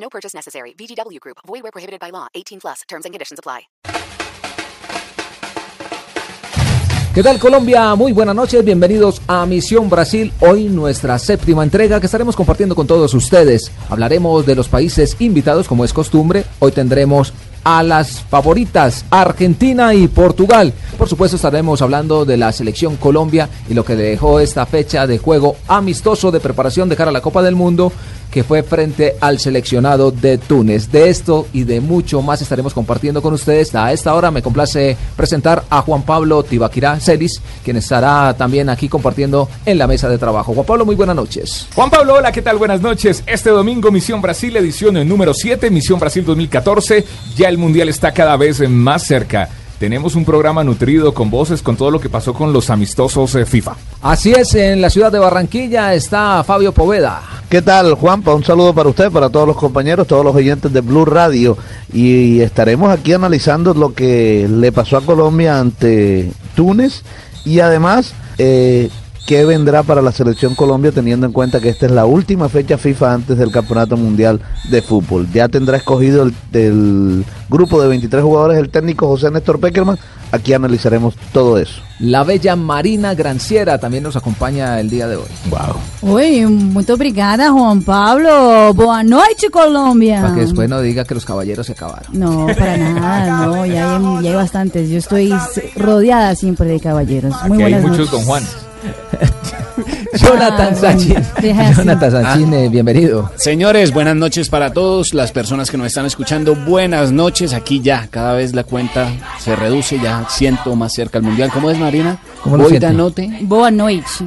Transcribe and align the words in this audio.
No 0.00 0.08
purchase 0.08 0.34
necessary. 0.34 0.74
VGW 0.74 1.20
Group. 1.20 1.38
Void 1.46 1.62
where 1.62 1.72
prohibited 1.72 2.00
by 2.00 2.10
law. 2.10 2.28
18 2.34 2.60
plus. 2.60 2.82
Terms 2.88 3.04
and 3.04 3.12
conditions 3.12 3.38
apply. 3.38 3.68
¿Qué 7.14 7.22
tal 7.24 7.40
Colombia? 7.40 7.96
Muy 7.96 8.12
buenas 8.12 8.36
noches, 8.36 8.64
bienvenidos 8.64 9.20
a 9.26 9.44
Misión 9.44 9.90
Brasil, 9.90 10.32
hoy 10.38 10.68
nuestra 10.68 11.18
séptima 11.18 11.64
entrega 11.64 11.98
que 11.98 12.06
estaremos 12.06 12.36
compartiendo 12.36 12.76
con 12.76 12.86
todos 12.86 13.12
ustedes. 13.12 13.72
Hablaremos 13.88 14.46
de 14.46 14.54
los 14.54 14.68
países 14.68 15.16
invitados 15.18 15.66
como 15.66 15.84
es 15.84 15.92
costumbre, 15.92 16.44
hoy 16.60 16.70
tendremos 16.70 17.32
a 17.64 17.82
las 17.82 18.20
favoritas 18.22 19.04
Argentina 19.10 19.94
y 19.94 20.06
Portugal. 20.06 20.72
Por 20.96 21.08
supuesto 21.08 21.36
estaremos 21.36 21.82
hablando 21.82 22.24
de 22.24 22.36
la 22.36 22.52
selección 22.52 22.96
Colombia 22.96 23.48
y 23.68 23.74
lo 23.74 23.84
que 23.84 23.96
dejó 23.96 24.38
esta 24.38 24.64
fecha 24.64 25.06
de 25.06 25.18
juego 25.18 25.56
amistoso 25.66 26.30
de 26.30 26.40
preparación 26.40 26.88
de 26.88 26.96
cara 26.96 27.10
a 27.10 27.12
la 27.12 27.20
Copa 27.20 27.42
del 27.42 27.56
Mundo 27.56 27.92
que 28.30 28.44
fue 28.44 28.62
frente 28.62 29.16
al 29.20 29.38
seleccionado 29.38 30.10
de 30.10 30.38
Túnez. 30.38 30.90
De 30.90 31.08
esto 31.08 31.46
y 31.52 31.64
de 31.64 31.80
mucho 31.80 32.22
más 32.22 32.42
estaremos 32.42 32.74
compartiendo 32.74 33.22
con 33.22 33.34
ustedes. 33.34 33.74
A 33.74 33.92
esta 33.92 34.14
hora 34.14 34.30
me 34.30 34.42
complace 34.42 34.96
presentar 35.16 35.64
a 35.70 35.82
Juan 35.82 36.02
Pablo 36.02 36.42
Tibaquirá 36.42 37.00
Celis, 37.00 37.40
quien 37.64 37.76
estará 37.76 38.34
también 38.36 38.68
aquí 38.68 38.88
compartiendo 38.88 39.48
en 39.64 39.78
la 39.78 39.86
mesa 39.86 40.08
de 40.08 40.18
trabajo. 40.18 40.54
Juan 40.54 40.66
Pablo, 40.66 40.84
muy 40.84 40.94
buenas 40.94 41.16
noches. 41.16 41.66
Juan 41.74 41.90
Pablo, 41.90 42.14
hola, 42.14 42.32
¿qué 42.32 42.42
tal? 42.42 42.58
Buenas 42.58 42.80
noches. 42.80 43.22
Este 43.26 43.50
domingo 43.50 43.90
Misión 43.90 44.20
Brasil, 44.20 44.56
edición 44.56 45.08
número 45.08 45.34
7, 45.34 45.70
Misión 45.70 45.98
Brasil 45.98 46.24
2014. 46.24 47.04
Ya 47.36 47.48
el 47.48 47.58
Mundial 47.58 47.88
está 47.88 48.12
cada 48.12 48.36
vez 48.36 48.60
más 48.68 49.04
cerca. 49.04 49.48
Tenemos 49.78 50.16
un 50.16 50.24
programa 50.24 50.64
nutrido 50.64 51.14
con 51.14 51.30
voces, 51.30 51.62
con 51.62 51.76
todo 51.76 51.92
lo 51.92 52.00
que 52.00 52.08
pasó 52.08 52.34
con 52.34 52.52
los 52.52 52.68
amistosos 52.68 53.34
eh, 53.36 53.46
FIFA. 53.46 53.76
Así 54.02 54.32
es, 54.32 54.52
en 54.54 54.80
la 54.80 54.90
ciudad 54.90 55.12
de 55.12 55.20
Barranquilla 55.20 55.94
está 55.94 56.42
Fabio 56.42 56.72
Poveda. 56.72 57.22
¿Qué 57.48 57.62
tal, 57.62 57.94
Juanpa? 57.94 58.34
Un 58.34 58.42
saludo 58.42 58.74
para 58.74 58.88
usted, 58.88 59.10
para 59.12 59.30
todos 59.30 59.46
los 59.46 59.56
compañeros, 59.56 60.08
todos 60.08 60.24
los 60.24 60.34
oyentes 60.34 60.72
de 60.72 60.80
Blue 60.80 61.04
Radio. 61.04 61.56
Y 61.92 62.40
estaremos 62.40 62.90
aquí 62.90 63.12
analizando 63.12 63.72
lo 63.72 63.94
que 63.94 64.48
le 64.50 64.72
pasó 64.72 64.96
a 64.96 65.00
Colombia 65.00 65.60
ante 65.60 66.32
Túnez 66.56 67.02
y 67.44 67.60
además 67.60 68.14
eh, 68.36 68.90
qué 69.28 69.44
vendrá 69.44 69.82
para 69.82 70.00
la 70.00 70.10
selección 70.10 70.54
Colombia 70.54 70.90
teniendo 70.90 71.26
en 71.26 71.32
cuenta 71.32 71.60
que 71.60 71.68
esta 71.68 71.84
es 71.84 71.92
la 71.92 72.06
última 72.06 72.48
fecha 72.48 72.78
FIFA 72.78 73.12
antes 73.12 73.36
del 73.36 73.52
Campeonato 73.52 73.98
Mundial 73.98 74.40
de 74.70 74.80
Fútbol. 74.80 75.28
Ya 75.34 75.48
tendrá 75.48 75.76
escogido 75.76 76.22
el, 76.22 76.34
el 76.54 77.26
grupo 77.50 77.78
de 77.82 77.88
23 77.88 78.24
jugadores 78.24 78.58
el 78.58 78.70
técnico 78.70 79.06
José 79.06 79.30
Néstor 79.30 79.60
Peckerman. 79.60 79.98
Aquí 80.32 80.54
analizaremos 80.54 81.14
todo 81.34 81.58
eso. 81.58 81.82
La 81.98 82.24
bella 82.24 82.56
Marina 82.56 83.14
Granciera 83.14 83.76
también 83.76 84.02
nos 84.02 84.16
acompaña 84.16 84.80
el 84.80 84.88
día 84.88 85.06
de 85.06 85.16
hoy. 85.16 85.28
Wow. 85.50 86.14
Oi, 86.14 86.46
muito 86.46 86.94
obrigada, 86.94 87.50
Juan 87.50 87.82
Pablo. 87.82 88.72
Boa 88.72 89.02
noite, 89.02 89.50
Colombia. 89.50 90.22
Para 90.22 90.36
que 90.36 90.40
después 90.40 90.70
no 90.70 90.80
diga 90.80 91.04
que 91.04 91.14
los 91.14 91.26
caballeros 91.26 91.66
se 91.66 91.72
acabaron. 91.72 92.18
No, 92.18 92.46
para 92.46 92.76
nada, 92.78 93.46
no, 93.46 93.66
ya 93.66 93.96
hay, 93.96 94.24
ya 94.24 94.30
hay 94.30 94.36
bastantes. 94.36 94.88
Yo 94.88 94.96
estoy 94.96 95.34
rodeada 95.76 96.34
siempre 96.34 96.66
de 96.66 96.80
caballeros. 96.80 97.34
Muy 97.46 97.62
Aquí 97.62 97.64
hay 97.64 97.72
buenas 97.74 97.82
muchos 97.82 97.98
noches. 97.98 98.12
Don 98.12 98.22
Juan. 98.22 98.67
Jonathan 100.14 100.74
Sachin. 100.76 101.22
Jonathan 101.76 102.10
Sachin, 102.10 102.70
bienvenido. 102.70 103.30
Señores, 103.36 103.92
buenas 103.92 104.16
noches 104.16 104.48
para 104.48 104.72
todos 104.72 105.14
las 105.14 105.32
personas 105.32 105.70
que 105.70 105.76
nos 105.76 105.86
están 105.86 106.06
escuchando. 106.06 106.54
Buenas 106.54 107.12
noches. 107.12 107.52
Aquí 107.52 107.80
ya, 107.80 108.08
cada 108.10 108.34
vez 108.34 108.54
la 108.54 108.64
cuenta 108.64 109.08
se 109.38 109.54
reduce, 109.54 109.98
ya 110.00 110.26
siento 110.28 110.74
más 110.76 110.92
cerca 110.92 111.18
al 111.18 111.24
mundial. 111.24 111.50
¿Cómo 111.52 111.70
es, 111.70 111.78
Marina? 111.78 112.18
¿Cómo. 112.42 112.56
Boa 112.58 112.90
noite. 112.90 113.30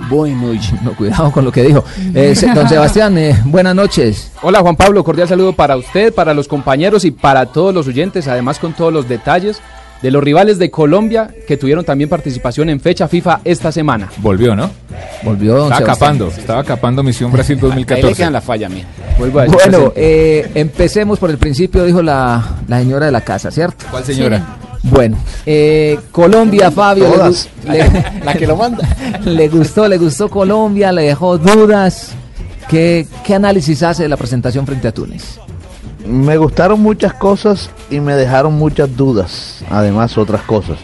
Buenas 0.10 0.42
noches. 0.42 0.82
No, 0.82 0.96
cuidado 0.96 1.32
con 1.32 1.46
lo 1.46 1.52
que 1.52 1.64
dijo. 1.64 1.84
Eh, 2.14 2.36
don 2.56 2.70
Sebastián, 2.70 3.18
eh, 3.18 3.38
buenas 3.46 3.76
noches. 3.76 4.32
Hola 4.42 4.60
Juan 4.62 4.76
Pablo, 4.76 5.04
cordial 5.04 5.28
saludo 5.28 5.54
para 5.54 5.78
usted, 5.78 6.14
para 6.14 6.34
los 6.34 6.48
compañeros 6.48 7.06
y 7.06 7.12
para 7.12 7.46
todos 7.48 7.74
los 7.74 7.88
oyentes, 7.88 8.28
además 8.28 8.60
con 8.60 8.74
todos 8.74 8.94
los 8.94 9.08
detalles 9.08 9.62
de 10.02 10.12
los 10.12 10.24
rivales 10.24 10.58
de 10.60 10.72
Colombia 10.72 11.30
que 11.48 11.58
tuvieron 11.58 11.86
también 11.86 12.10
participación 12.10 12.70
en 12.70 12.80
fecha 12.80 13.08
FIFA 13.08 13.42
esta 13.44 13.72
semana. 13.72 14.10
Volvió, 14.18 14.56
¿no? 14.56 14.70
Volvió 15.24 15.56
don 15.56 15.72
Estaba 15.72 15.94
capando, 15.94 16.28
estaba 16.28 16.64
capando 16.64 17.04
Misión 17.04 17.32
Brasil 17.34 17.56
Ahí 17.58 17.62
le 17.62 17.68
2014. 17.68 18.16
quedan 18.16 18.34
la 18.34 18.42
falla, 18.42 18.68
mía. 18.70 18.86
Vuelvo 19.20 19.40
a 19.40 19.44
decir 19.44 19.60
Bueno, 19.70 19.94
eh, 19.96 20.50
empecemos 20.56 21.20
por 21.20 21.30
el 21.30 21.38
principio, 21.38 21.84
dijo 21.84 22.02
la, 22.02 22.58
la 22.68 22.80
señora 22.80 23.06
de 23.06 23.12
la 23.12 23.22
casa, 23.22 23.52
¿cierto? 23.52 23.86
¿Cuál 23.92 24.04
señora? 24.04 24.58
Bueno, 24.84 25.18
eh, 25.46 26.00
Colombia, 26.12 26.72
Fabio. 26.72 27.06
Todas. 27.06 27.48
le- 27.68 28.04
La 28.26 28.34
que 28.34 28.48
lo 28.48 28.56
manda. 28.56 28.88
le 29.26 29.48
gustó, 29.48 29.88
le 29.88 29.98
gustó 30.00 30.28
Colombia, 30.30 30.92
le 30.92 31.04
dejó 31.04 31.38
dudas. 31.38 32.14
¿Qué, 32.68 33.06
¿Qué 33.24 33.36
análisis 33.36 33.84
hace 33.84 34.04
de 34.04 34.10
la 34.10 34.18
presentación 34.18 34.66
frente 34.66 34.88
a 34.88 34.92
Túnez? 34.92 35.40
Me 36.06 36.38
gustaron 36.38 36.82
muchas 36.82 37.14
cosas 37.14 37.70
y 37.90 38.00
me 38.00 38.16
dejaron 38.16 38.54
muchas 38.54 38.96
dudas, 38.96 39.64
además 39.70 40.18
otras 40.18 40.42
cosas. 40.42 40.80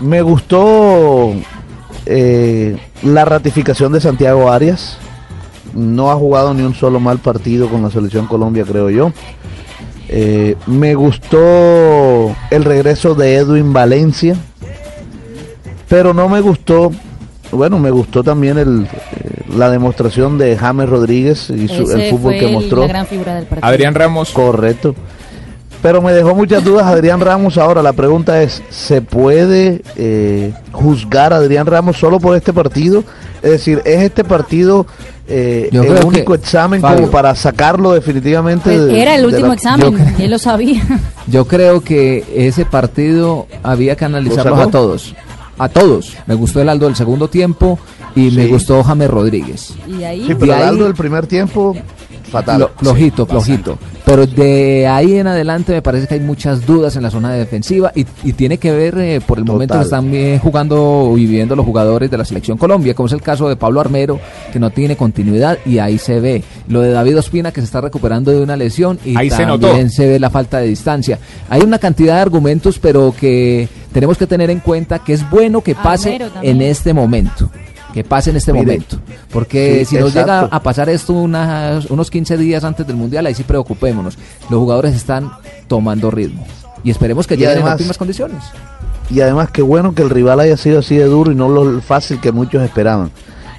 Me 0.00 0.22
gustó 0.22 1.34
eh, 2.06 2.78
la 3.02 3.24
ratificación 3.24 3.92
de 3.92 4.00
Santiago 4.00 4.50
Arias. 4.50 4.98
No 5.74 6.10
ha 6.10 6.16
jugado 6.16 6.54
ni 6.54 6.62
un 6.62 6.74
solo 6.74 6.98
mal 6.98 7.18
partido 7.18 7.68
con 7.68 7.82
la 7.82 7.90
selección 7.90 8.26
Colombia, 8.26 8.64
creo 8.64 8.88
yo. 8.90 9.12
Eh, 10.08 10.56
me 10.66 10.94
gustó 10.94 12.34
el 12.50 12.64
regreso 12.64 13.14
de 13.14 13.36
Edwin 13.36 13.74
Valencia, 13.74 14.36
pero 15.86 16.14
no 16.14 16.30
me 16.30 16.40
gustó, 16.40 16.90
bueno, 17.52 17.78
me 17.78 17.90
gustó 17.90 18.24
también 18.24 18.56
el, 18.56 18.88
la 19.56 19.70
demostración 19.70 20.38
de 20.38 20.56
James 20.56 20.88
Rodríguez 20.88 21.50
y 21.50 21.68
su- 21.68 21.90
el 21.92 22.10
fútbol 22.10 22.32
fue 22.32 22.38
que 22.38 22.48
mostró. 22.48 22.80
la 22.82 22.86
gran 22.88 23.06
figura 23.06 23.34
del 23.36 23.44
partido. 23.46 23.66
Adrián 23.68 23.94
Ramos. 23.94 24.30
Correcto. 24.30 24.94
Pero 25.80 26.02
me 26.02 26.12
dejó 26.12 26.34
muchas 26.34 26.64
dudas 26.64 26.86
Adrián 26.86 27.20
Ramos. 27.20 27.56
Ahora 27.56 27.82
la 27.82 27.92
pregunta 27.92 28.42
es, 28.42 28.62
¿se 28.68 29.00
puede 29.00 29.82
eh, 29.96 30.52
juzgar 30.72 31.32
a 31.32 31.36
Adrián 31.36 31.66
Ramos 31.66 31.96
solo 31.96 32.18
por 32.18 32.36
este 32.36 32.52
partido? 32.52 33.04
Es 33.42 33.50
decir, 33.52 33.80
¿es 33.84 34.02
este 34.02 34.24
partido 34.24 34.86
eh, 35.28 35.68
el 35.70 36.04
único 36.04 36.34
examen 36.34 36.80
Fabio, 36.80 36.96
como 37.02 37.10
para 37.12 37.32
sacarlo 37.36 37.92
definitivamente? 37.92 38.70
Pues 38.76 38.86
de- 38.86 39.00
era 39.02 39.14
el 39.14 39.24
último 39.26 39.48
la- 39.48 39.54
examen, 39.54 39.96
yo- 40.18 40.24
él 40.24 40.30
lo 40.32 40.38
sabía. 40.38 40.82
Yo 41.28 41.46
creo 41.46 41.80
que 41.82 42.24
ese 42.34 42.64
partido 42.64 43.46
había 43.62 43.94
que 43.94 44.04
analizarlo 44.06 44.56
sacó? 44.56 44.68
a 44.68 44.70
todos. 44.72 45.14
A 45.58 45.68
todos. 45.68 46.16
Me 46.26 46.34
gustó 46.34 46.60
el 46.62 46.68
Aldo 46.70 46.86
del 46.86 46.96
segundo 46.96 47.28
tiempo 47.28 47.78
y 48.18 48.30
me 48.30 48.46
gustó 48.46 48.82
James 48.82 49.08
Rodríguez. 49.10 49.74
Y 49.86 49.92
de 49.98 50.06
ahí, 50.06 50.20
Sí, 50.26 50.34
pero 50.38 50.52
de 50.52 50.52
ahí- 50.54 50.76
del 50.78 50.94
primer 50.94 51.26
tiempo, 51.26 51.74
fatal. 52.30 52.60
Lo- 52.60 52.68
flojito, 52.76 53.24
flojito. 53.26 53.78
Pero 54.04 54.26
de 54.26 54.86
ahí 54.86 55.16
en 55.18 55.26
adelante 55.26 55.72
me 55.72 55.82
parece 55.82 56.06
que 56.06 56.14
hay 56.14 56.20
muchas 56.20 56.64
dudas 56.64 56.96
en 56.96 57.02
la 57.02 57.10
zona 57.10 57.30
defensiva 57.32 57.92
y, 57.94 58.06
y 58.24 58.32
tiene 58.32 58.56
que 58.56 58.72
ver 58.72 58.96
eh, 58.98 59.20
por 59.20 59.36
el 59.38 59.44
momento 59.44 59.74
que 59.74 59.84
están 59.84 60.10
jugando 60.38 61.12
y 61.18 61.26
viviendo 61.26 61.54
los 61.54 61.66
jugadores 61.66 62.10
de 62.10 62.16
la 62.16 62.24
selección 62.24 62.56
Colombia, 62.56 62.94
como 62.94 63.06
es 63.06 63.12
el 63.12 63.20
caso 63.20 63.48
de 63.50 63.56
Pablo 63.56 63.80
Armero, 63.82 64.18
que 64.50 64.58
no 64.58 64.70
tiene 64.70 64.96
continuidad 64.96 65.58
y 65.66 65.78
ahí 65.78 65.98
se 65.98 66.20
ve. 66.20 66.42
Lo 66.68 66.80
de 66.80 66.90
David 66.90 67.18
Ospina, 67.18 67.52
que 67.52 67.60
se 67.60 67.66
está 67.66 67.82
recuperando 67.82 68.30
de 68.30 68.40
una 68.40 68.56
lesión 68.56 68.98
y 69.04 69.14
Ahí 69.16 69.28
se 69.28 69.44
también 69.44 69.90
se 69.90 70.06
ve 70.06 70.18
la 70.18 70.30
falta 70.30 70.58
de 70.58 70.68
distancia. 70.68 71.18
Hay 71.50 71.60
una 71.60 71.78
cantidad 71.78 72.14
de 72.14 72.20
argumentos, 72.22 72.78
pero 72.78 73.14
que 73.18 73.68
tenemos 73.92 74.16
que 74.16 74.26
tener 74.26 74.48
en 74.50 74.60
cuenta 74.60 75.00
que 75.00 75.12
es 75.12 75.28
bueno 75.28 75.60
que 75.60 75.74
pase 75.74 76.18
en 76.42 76.62
este 76.62 76.94
momento. 76.94 77.50
Que 77.94 78.04
pase 78.04 78.30
en 78.30 78.36
este 78.36 78.52
momento. 78.52 78.96
Porque 79.32 79.84
sí, 79.86 79.96
si 79.96 80.02
nos 80.02 80.12
llega 80.14 80.40
a 80.50 80.62
pasar 80.62 80.88
esto 80.90 81.14
unas- 81.14 81.86
unos 81.90 82.10
15 82.10 82.36
días 82.36 82.62
antes 82.64 82.86
del 82.86 82.96
Mundial, 82.96 83.24
ahí 83.26 83.34
sí 83.34 83.44
preocupémonos. 83.44 84.18
Los 84.50 84.60
jugadores 84.60 84.94
están 84.94 85.30
tomando 85.68 86.10
ritmo. 86.10 86.46
Y 86.84 86.90
esperemos 86.90 87.26
que 87.26 87.34
Y 87.34 87.38
lleguen 87.38 87.58
en 87.58 87.68
óptimas 87.68 87.98
condiciones. 87.98 88.38
y 89.10 89.20
además 89.20 89.50
qué 89.50 89.62
bueno 89.62 89.94
que 89.94 90.02
el 90.02 90.10
rival 90.10 90.38
haya 90.40 90.56
sido 90.56 90.80
así 90.80 90.96
de 90.96 91.04
duro 91.06 91.32
y 91.32 91.34
no 91.34 91.48
lo 91.48 91.80
fácil 91.80 92.20
que 92.20 92.30
muchos 92.30 92.62
esperaban. 92.62 93.10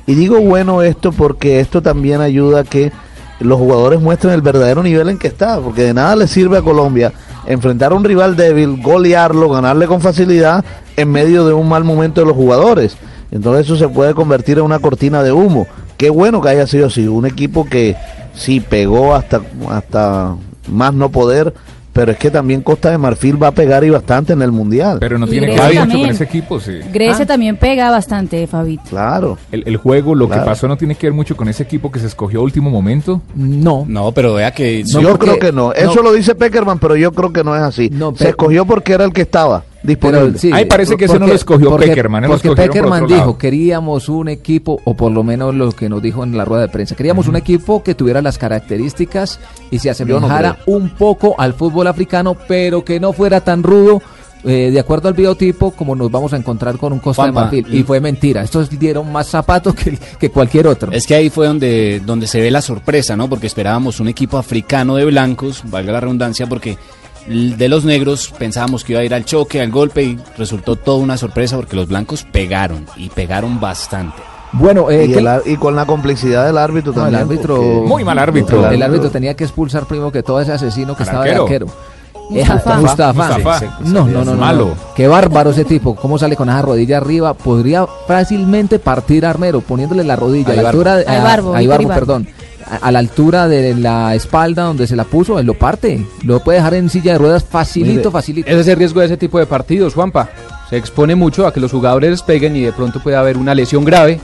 Y 0.06 0.16
digo 0.16 0.40
bueno 0.40 0.82
esto 0.84 1.12
porque 1.12 1.60
esto 1.60 1.82
también 1.82 2.22
ayuda 2.22 2.62
a 2.62 2.64
que 2.64 2.92
los 3.40 3.58
jugadores 3.58 4.00
muestren 4.00 4.34
el 4.34 4.42
verdadero 4.42 4.84
nivel 4.84 5.10
en 5.10 5.18
que 5.18 5.28
está, 5.28 5.60
porque 5.60 5.84
de 5.84 5.94
nada 5.94 6.16
le 6.16 6.28
sirve 6.28 6.58
a 6.58 6.62
Colombia 6.62 7.12
enfrentar 7.48 7.92
a 7.92 7.96
un 7.96 8.04
rival 8.04 8.36
débil, 8.36 8.82
golearlo, 8.82 9.50
ganarle 9.50 9.88
con 9.88 10.02
facilidad 10.02 10.64
en 10.96 11.10
medio 11.12 11.46
de 11.46 11.54
un 11.54 11.68
mal 11.68 11.84
momento 11.84 12.22
de 12.22 12.28
los 12.28 12.36
jugadores. 12.36 12.96
Entonces 13.32 13.66
eso 13.66 13.76
se 13.76 13.88
puede 13.88 14.14
convertir 14.14 14.58
en 14.58 14.64
una 14.66 14.80
cortina 14.80 15.22
de 15.24 15.32
humo. 15.32 15.68
Qué 15.98 16.10
bueno 16.10 16.42
que 16.42 16.50
haya 16.50 16.66
sido 16.68 16.88
así, 16.88 17.08
un 17.08 17.26
equipo 17.26 17.66
que 17.66 17.96
sí 18.34 18.60
pegó 18.60 19.14
hasta 19.16 19.42
hasta 19.70 20.36
más 20.68 20.94
no 20.94 21.10
poder, 21.10 21.54
pero 21.92 22.12
es 22.12 22.18
que 22.18 22.32
también 22.32 22.62
Costa 22.62 22.92
de 22.92 22.98
Marfil 22.98 23.42
va 23.42 23.48
a 23.48 23.52
pegar 23.52 23.84
y 23.84 23.90
bastante 23.90 24.32
en 24.34 24.42
el 24.42 24.52
Mundial. 24.52 24.98
Pero 25.00 25.18
no 25.18 25.28
tiene 25.28 25.48
que 25.54 25.60
ver 25.60 25.86
mucho 25.86 26.00
con 26.00 26.10
ese 26.10 26.24
equipo, 26.24 26.60
sí. 26.60 26.80
Grecia 26.94 27.24
Ah. 27.24 27.28
también 27.28 27.58
pega 27.58 27.92
bastante, 27.92 28.46
Fabito. 28.48 28.84
Claro. 28.90 29.38
El, 29.52 29.64
el 29.68 29.78
juego, 29.78 30.16
lo 30.16 30.28
Claro. 30.28 30.44
que 30.44 30.50
pasó 30.50 30.68
no 30.68 30.78
tiene 30.78 30.96
que 30.96 31.08
ver 31.08 31.14
mucho 31.14 31.36
con 31.36 31.50
ese 31.50 31.64
equipo 31.64 31.92
que 31.92 32.00
se 32.00 32.08
escogió 32.08 32.40
a 32.40 32.44
último 32.44 32.70
momento. 32.70 33.22
No. 33.36 33.84
No, 33.88 34.12
pero 34.14 34.36
vea 34.36 34.52
que 34.54 34.84
No, 34.94 35.02
yo 35.02 35.10
porque- 35.10 35.26
creo 35.26 35.40
que 35.40 35.52
no. 35.52 35.74
Eso 35.74 35.96
no. 35.96 36.04
lo 36.04 36.14
dice 36.14 36.36
Peckerman, 36.36 36.80
pero 36.80 36.96
yo 36.96 37.12
creo 37.12 37.34
que 37.34 37.44
no 37.44 37.56
es 37.56 37.62
así. 37.64 37.90
No, 37.90 38.16
Se 38.16 38.30
escogió 38.30 38.66
porque 38.66 38.94
era 38.94 39.04
el 39.04 39.12
que 39.12 39.22
estaba 39.24 39.64
disponible. 39.84 40.26
Pero 40.28 40.38
sí, 40.38 40.52
Ahí 40.54 40.66
parece 40.66 40.98
que 40.98 41.06
ese 41.06 41.20
no 41.20 41.28
lo 41.28 41.34
escogió 41.34 41.70
porque, 41.70 41.88
Peckerman, 41.88 42.26
Porque 42.28 42.48
por 42.50 42.58
Peckerman 42.58 43.08
dijo, 43.08 43.20
lado. 43.20 43.38
queríamos 43.38 44.10
un 44.10 44.30
equipo, 44.30 44.80
o 44.84 44.96
por 44.96 45.12
lo 45.12 45.24
menos 45.24 45.54
lo 45.56 45.72
que 45.72 45.90
nos 45.90 46.02
dijo 46.02 46.24
en 46.24 46.38
la 46.38 46.46
rueda 46.46 46.64
de 46.64 46.70
prensa, 46.70 46.96
queríamos 46.96 47.28
un 47.28 47.36
equipo 47.36 47.82
que 47.84 47.96
tuviera 47.96 48.22
las 48.22 48.38
características 48.38 49.40
y 49.72 49.80
se 49.80 49.90
asemejara 49.90 50.58
un 50.66 50.90
poco 50.92 51.36
al 51.40 51.54
fútbol 51.54 51.88
africano, 51.88 52.36
pero 52.48 52.84
que 52.84 53.00
no 53.00 53.14
fuera 53.14 53.42
tan 53.42 53.64
rudo. 53.64 54.02
eh, 54.46 54.70
de 54.72 54.80
acuerdo 54.80 55.10
al 55.10 55.16
biotipo, 55.16 55.72
como 55.72 55.98
nos 55.98 56.10
vamos 56.10 56.32
a 56.32 56.38
encontrar 56.38 56.78
con 56.78 56.94
un 56.94 57.00
Costa 57.00 57.24
Juanpa, 57.24 57.50
de 57.52 57.58
Marfil. 57.62 57.76
Y 57.76 57.80
y- 57.80 57.84
fue 57.84 58.00
mentira. 58.00 58.42
Estos 58.42 58.70
dieron 58.80 59.12
más 59.12 59.28
zapatos 59.28 59.76
que, 59.76 59.98
que 60.18 60.30
cualquier 60.32 60.66
otro. 60.68 60.94
Es 60.94 61.06
que 61.06 61.14
ahí 61.14 61.30
fue 61.30 61.46
donde, 61.48 62.02
donde 62.06 62.26
se 62.26 62.40
ve 62.40 62.50
la 62.50 62.62
sorpresa, 62.62 63.18
¿no? 63.18 63.28
Porque 63.28 63.48
esperábamos 63.48 64.00
un 64.00 64.08
equipo 64.08 64.38
africano 64.38 64.96
de 64.96 65.04
blancos, 65.04 65.62
valga 65.66 65.92
la 65.92 66.00
redundancia, 66.00 66.48
porque 66.48 66.78
de 67.30 67.70
los 67.70 67.86
negros 67.86 68.34
pensábamos 68.38 68.84
que 68.84 68.94
iba 68.94 69.02
a 69.02 69.06
ir 69.06 69.14
al 69.14 69.24
choque, 69.26 69.62
al 69.62 69.72
golpe, 69.72 70.04
y 70.04 70.20
resultó 70.38 70.76
toda 70.76 70.98
una 70.98 71.16
sorpresa 71.18 71.56
porque 71.56 71.76
los 71.76 71.88
blancos 71.88 72.24
pegaron, 72.32 72.86
y 72.98 73.10
pegaron 73.10 73.60
bastante. 73.60 74.18
Bueno, 74.52 74.90
eh, 74.90 75.06
y, 75.06 75.12
¿qué- 75.14 75.20
el 75.20 75.28
ar- 75.28 75.44
y 75.46 75.56
con 75.58 75.76
la 75.76 75.86
complicidad 75.86 76.46
del 76.48 76.58
árbitro 76.58 76.92
No, 76.94 77.06
el 77.06 77.14
también. 77.14 77.22
árbitro. 77.22 77.62
Muy 77.62 78.04
mal 78.04 78.18
árbitro. 78.18 78.60
El, 78.60 78.66
árbitro- 78.66 78.86
árbitro 78.86 79.10
tenía 79.12 79.36
que 79.36 79.44
expulsar 79.44 79.86
primero 79.86 80.12
que 80.12 80.24
todo 80.24 80.42
ese 80.42 80.52
asesino 80.54 80.96
que 80.96 81.04
estaba 81.04 81.24
de 81.24 81.36
arquero. 81.36 81.68
Mustafa. 82.32 82.78
Mustafa. 82.80 83.14
Mustafa. 83.38 83.78
No, 83.86 84.06
no, 84.08 84.24
no, 84.24 84.34
no. 84.36 84.42
Malo. 84.42 84.66
no. 84.68 84.94
Qué 84.96 85.08
bárbaro 85.08 85.50
ese 85.50 85.66
tipo. 85.66 85.96
¿Cómo 85.96 86.18
sale 86.20 86.36
con 86.36 86.48
esa 86.50 86.62
rodilla 86.62 86.98
arriba? 86.98 87.34
Podría 87.34 87.86
fácilmente 88.08 88.78
partir 88.78 89.26
a 89.26 89.32
Armero 89.32 89.62
poniéndole 89.62 90.04
la 90.04 90.16
rodilla 90.16 90.52
a 90.52 90.56
la 90.56 90.62
Ibarbo. 90.62 90.70
altura 90.80 90.96
de, 90.98 91.08
A 91.08 91.62
Ibarbo. 91.64 91.88
perdón. 91.90 92.28
A, 92.70 92.92
la 92.92 93.00
altura 93.00 93.48
de 93.48 93.74
la 93.74 94.14
espalda 94.16 94.64
donde 94.64 94.86
se 94.86 94.96
la 94.96 95.04
puso, 95.04 95.40
él 95.40 95.46
lo 95.46 95.56
parte. 95.56 96.06
Lo 96.24 96.40
puede 96.42 96.60
dejar 96.60 96.76
en 96.76 96.90
silla 96.90 97.14
de 97.14 97.18
ruedas 97.18 97.44
facilito, 97.44 98.12
facilito. 98.12 98.48
Ese 98.48 98.60
es 98.60 98.68
el 98.68 98.78
riesgo 98.78 99.00
de 99.00 99.08
ese 99.08 99.18
tipo 99.18 99.40
de 99.40 99.46
partidos, 99.46 99.94
Juanpa. 99.94 100.30
Se 100.70 100.78
expone 100.78 101.16
mucho 101.16 101.48
a 101.48 101.54
que 101.54 101.60
los 101.60 101.72
jugadores 101.72 102.22
peguen 102.22 102.56
y 102.56 102.62
de 102.62 102.72
pronto 102.72 103.02
puede 103.02 103.18
haber 103.18 103.38
una 103.38 103.56
lesión 103.56 103.84
grave, 103.84 104.20